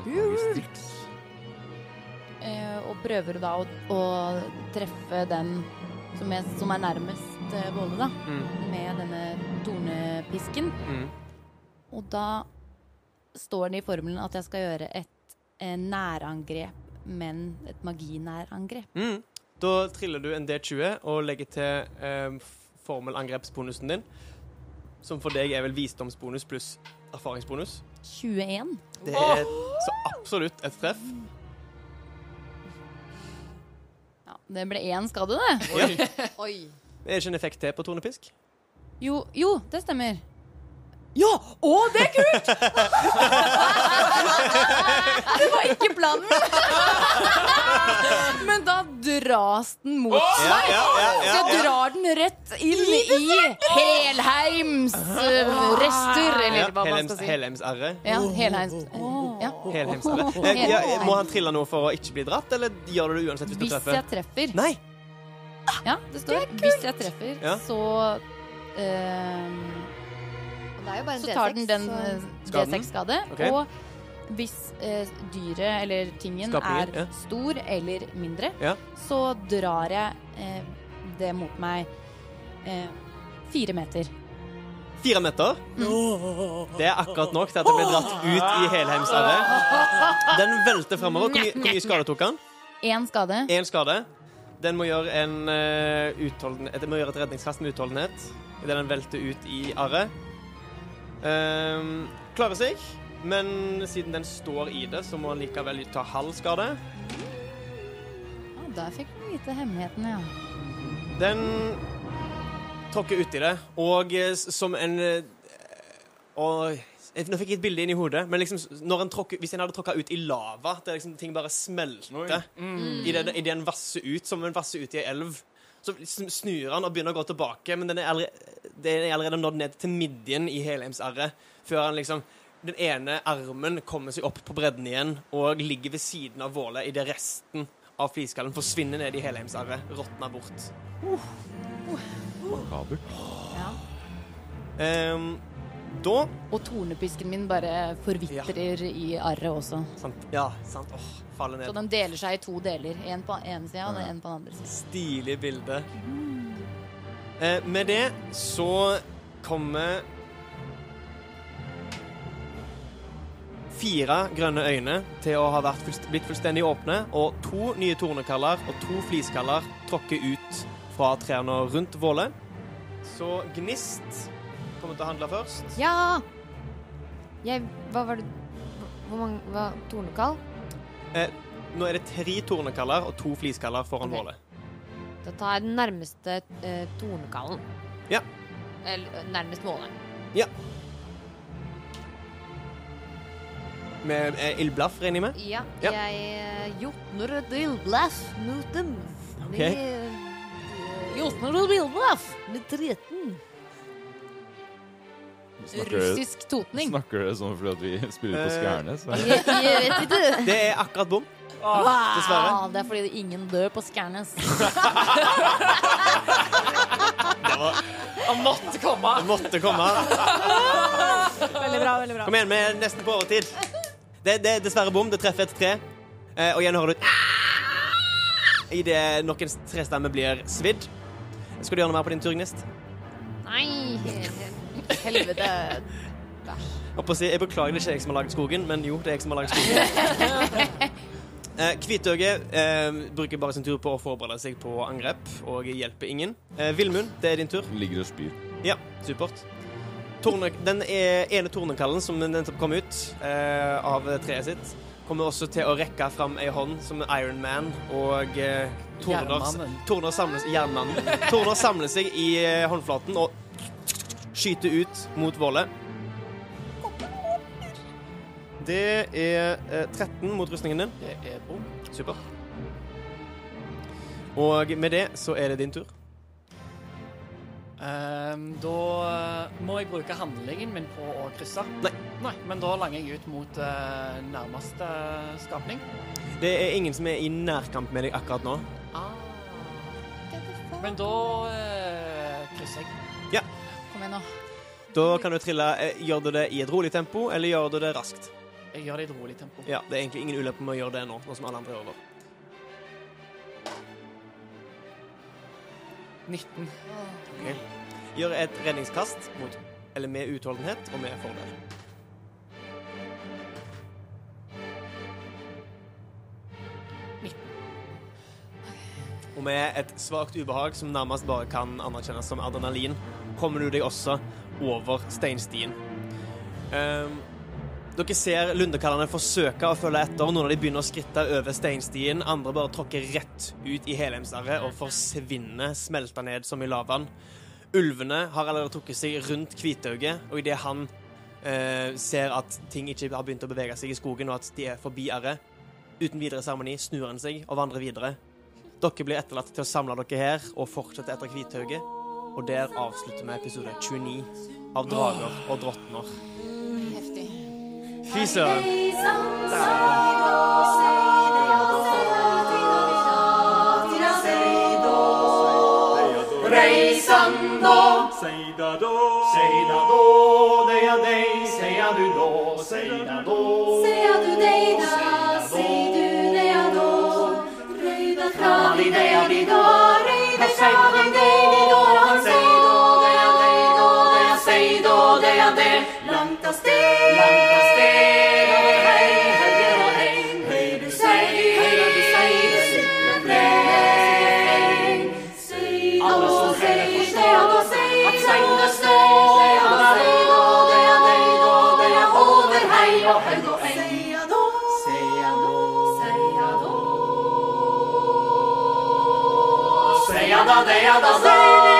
[0.08, 0.86] Magistrix.
[2.40, 4.00] Eh, og prøver da å, å
[4.74, 5.56] treffe den
[6.18, 8.08] som er, som er nærmest eh, Våle, da.
[8.28, 8.44] Mm.
[8.72, 9.22] Med denne
[9.66, 10.70] tornepisken.
[10.88, 11.08] Mm.
[11.98, 12.26] Og da
[13.38, 18.88] står det i formelen at jeg skal gjøre et eh, nærangrep, men et maginærangrep.
[18.98, 19.20] Mm.
[19.58, 24.04] Da triller du en D20 og legger til eh, f- formelangrepsbonusen din.
[25.04, 26.72] Som for deg er vel visdomsbonus pluss
[27.14, 27.82] erfaringsbonus.
[28.02, 28.74] 21.
[29.06, 29.44] Det er
[29.84, 31.04] så absolutt et treff.
[34.28, 35.70] Ja, det ble én skade, det.
[36.42, 36.56] Oi.
[37.04, 38.32] Det er ikke en effekt til på tornepisk.
[39.00, 40.18] Jo, jo, det stemmer.
[41.18, 41.32] Ja!
[41.60, 42.46] Å, det er kult!
[45.40, 46.28] det var ikke planen.
[48.46, 50.64] Men da dras den mot oh, meg.
[50.70, 52.88] ja, ja, Så ja, jeg drar den rett inn i
[53.66, 55.48] Helheims eh,
[55.82, 57.26] rester, eller hva man skal si.
[57.32, 57.94] Helheimsarret.
[58.06, 58.74] Ja, Helheims.
[59.42, 59.50] Ja.
[59.64, 60.36] Helheimsarret.
[60.44, 63.26] Eh, ja, må han trille noe for å ikke bli dratt, eller gjør du det
[63.32, 63.92] uansett hvis du treffer?
[63.92, 64.46] Hvis jeg treffer.
[64.58, 64.72] Nei!
[65.84, 67.58] Ja, det står hvis jeg treffer, Ja.
[67.60, 67.76] så
[68.80, 69.58] ehm,
[70.86, 71.92] så tar den den så-
[72.58, 73.18] eh, D6-skade.
[73.32, 73.50] Okay.
[73.50, 73.66] Og
[74.36, 77.06] hvis eh, dyret eller tingen Skapningen, er ja.
[77.26, 78.74] stor eller mindre, Ja.
[79.08, 80.62] så drar jeg eh,
[81.18, 81.86] det mot meg
[82.66, 82.86] eh,
[83.50, 84.04] fire meter.
[85.02, 85.54] Fire meter.
[86.76, 90.38] Det er akkurat nok til at det blir dratt ut i Helheimsarret.
[90.38, 91.28] Den velter fremover.
[91.28, 92.38] Hvor mye, hvor mye skade tok han?
[92.82, 93.44] Én skade.
[93.48, 94.04] En skade.
[94.62, 98.26] Den må gjøre en uh, må gjøre et redningskast med utholdenhet
[98.64, 100.10] idet den velter ut i arret.
[101.26, 102.06] Ehm,
[102.38, 102.82] klarer seg,
[103.26, 103.48] men
[103.90, 106.70] siden den står i det, så må han likevel ta halv skade.
[108.54, 110.20] Ja, der fikk du vite hemmeligheten, ja.
[111.18, 111.42] Den
[112.94, 115.00] tråkker uti det, og eh, som en
[116.38, 119.40] Og eh, Nå fikk jeg et bilde inn i hodet, men liksom, når en tråkker,
[119.42, 123.08] hvis en hadde tråkka ut i lava, der liksom ting bare smelter mm.
[123.10, 125.40] idet i en vasser ut, som en vasser ut i ei elv,
[125.88, 129.40] så snur han og begynner å gå tilbake, men den er allerede, den er allerede
[129.40, 131.34] nådd ned til midjen i helheimsarret,
[131.68, 132.22] før han liksom
[132.66, 136.88] den ene armen kommer seg opp på bredden igjen og ligger ved siden av vålet
[136.90, 137.68] idet resten
[137.98, 140.66] av fliskallen forsvinner ned i helheimsarret, råtner bort.
[142.48, 143.14] Makabert.
[143.58, 143.70] Ja.
[145.14, 145.32] Um,
[146.04, 146.18] da
[146.54, 149.80] Og tornepisken min bare forvitrer i arret også.
[149.98, 150.92] sant, Ja, sant.
[150.94, 151.08] Åh,
[151.38, 151.74] faller Så ned.
[151.78, 152.96] den deler seg i to deler.
[153.06, 154.68] En på ene sida og en på den andre sida.
[154.74, 155.82] Stilig bilde.
[157.40, 158.98] Eh, med det så
[159.46, 160.00] kommer
[163.78, 168.58] Fire grønne øyne til å ha vært fullst- blitt fullstendig åpne, og to nye tornekaller
[168.68, 170.64] og to fliskaller tråkker ut
[170.96, 172.32] fra trærne rundt Våle.
[173.16, 174.30] Så Gnist
[174.80, 175.78] kommer til å handle først.
[175.78, 176.18] Ja!
[177.44, 177.62] Jeg
[177.92, 178.24] Hva var det
[179.08, 180.34] Hvor mange Hva Tornekall?
[181.16, 181.30] Eh,
[181.78, 184.18] nå er det tre tornekaller og to fliskaller foran okay.
[184.18, 184.44] målet.
[185.24, 187.62] Da tar jeg den nærmeste eh, tornekallen.
[188.12, 188.20] Ja.
[188.86, 190.04] Eller eh, nærmest målet.
[194.08, 195.42] Med eh, ildblaff, regner jeg med?
[195.48, 195.64] Ja.
[195.82, 195.92] Ja.
[195.92, 198.94] Jeg eh, jotner et ildblaff mot dem.
[199.48, 199.56] Ok.
[199.56, 200.24] Med, eh,
[201.18, 203.36] Jotner et ildblaff med 13.
[205.68, 206.88] Snakker Russisk totning.
[206.92, 209.04] snakker dere sånn fordi vi spiller på Skjærnes?
[209.08, 210.22] Jeg, jeg vet ikke.
[210.48, 211.26] Det er akkurat bom.
[211.58, 212.50] Dessverre.
[212.52, 214.30] Ah, det er fordi ingen dør på Skjærnes.
[218.28, 219.14] Han måtte komme!
[219.18, 219.88] Det måtte komme.
[221.38, 221.98] Veldig bra.
[221.98, 222.24] veldig bra.
[222.24, 223.48] Kom igjen, vi er nesten på overtid.
[224.24, 225.10] Det, det er dessverre bom.
[225.10, 225.72] Det treffer et tre.
[226.36, 227.08] Eh, og igjen hører du
[228.78, 230.84] Idet noen trestemme blir svidd.
[231.64, 232.60] Skal du gjøre noe mer på din tur, Gnist?
[233.48, 233.64] Nei,
[235.04, 235.50] Helvete.
[236.98, 239.12] Å si, Jeg beklager, det er ikke jeg som har laget skogen, men jo, det
[239.12, 240.90] er jeg som har laget skogen.
[241.58, 246.36] Eh, eh, bruker bare sin tur på å forberede seg på angrep og hjelper ingen.
[246.54, 247.66] Eh, Villmund, det er din tur.
[247.74, 248.30] Ligger og spyr.
[248.62, 249.42] Ja, supert.
[250.22, 254.76] Torne, den e- ene tornekallen som nettopp kom ut eh, av treet sitt,
[255.08, 258.70] kommer også til å rekke fram ei hånd som Iron Man og eh,
[259.02, 260.98] torner, samles, jernmannen.
[261.26, 263.34] torner samler seg i eh, håndflaten og
[264.38, 265.66] skyter ut mot Våle.
[268.68, 270.96] Det er eh, 13 mot rustningen din.
[271.00, 271.62] Det er bom.
[271.92, 272.20] Supert.
[274.38, 275.88] Og med det så er det din tur.
[277.78, 281.62] Um, da eh, må jeg bruke handlingen min på å krysse.
[281.84, 281.94] Nei.
[282.18, 284.88] Nei, Men da langer jeg ut mot uh, nærmeste
[285.44, 285.78] skapning.
[286.42, 288.56] Det er ingen som er i nærkamp med deg akkurat nå.
[288.98, 289.14] Ah.
[290.82, 291.12] Men da
[291.46, 293.07] uh, krysser jeg.
[294.08, 294.26] Kom nå.
[294.94, 297.78] Da kan du trille eh, Gjør du det i et rolig tempo, eller gjør du
[297.82, 298.30] det raskt?
[298.72, 299.64] Jeg gjør det i et rolig tempo.
[299.68, 301.74] Ja, Det er egentlig ingen ulempe med å gjøre det nå, nå som alle andre
[301.74, 301.96] gjør det.
[306.28, 306.68] 19.
[308.16, 309.60] Gjør et redningskast mot,
[309.96, 311.52] eller med utholdenhet og med fordel.
[319.38, 322.96] Og med et svakt ubehag som nærmest bare kan anerkjennes som adrenalin,
[323.38, 324.18] kommer du deg også
[324.64, 325.74] over steinstien.
[326.72, 327.18] Um,
[327.98, 330.28] dere ser lundekallene forsøke å følge etter.
[330.30, 332.22] Noen av de begynner å skritte over steinstien.
[332.22, 337.08] Andre bare tråkker rett ut i helheimsarret og forsvinner, smelter ned som i lavaen.
[337.74, 340.86] Ulvene har allerede trukket seg rundt Kvitauget, og idet han
[341.42, 344.70] eh, ser at ting ikke har begynt å bevege seg i skogen, og at de
[344.70, 345.42] er forbi arret,
[345.98, 348.14] uten videre seremoni snur han seg og vandrer videre.
[348.78, 351.97] Dere blir etterlatt til å samle dere her og fortsette etter Kvithauget.
[352.38, 354.24] Og der avslutter vi episode 29
[354.76, 356.10] av Drager og drottner.
[356.94, 357.24] Heftig.
[358.12, 358.62] Fy søren.
[366.52, 367.80] Reisando,
[368.20, 368.94] seida då,
[369.34, 370.04] seida då,
[370.68, 373.40] deia dei, seia du då, seida då.
[373.82, 376.06] Seia du dei da, sei du
[376.38, 376.90] deia då.
[377.82, 379.64] Røyda fra di deia di då,
[380.06, 380.97] røyda fra
[386.48, 389.08] Langt av sted, langt av sted, over hei,
[389.40, 391.26] høyre og eng, høyre du sei,
[391.58, 395.02] høyre du sei, det sikre fleng.
[396.08, 398.96] Alle som hører forstår at segne stå,
[399.66, 401.52] han er deg da, det er deg da,
[401.82, 403.76] det er over hei og høyde og eng.
[403.76, 404.42] Seia då,
[404.86, 405.52] seia då,
[406.00, 406.72] seia då.
[410.08, 411.77] Seia da, deia da, da.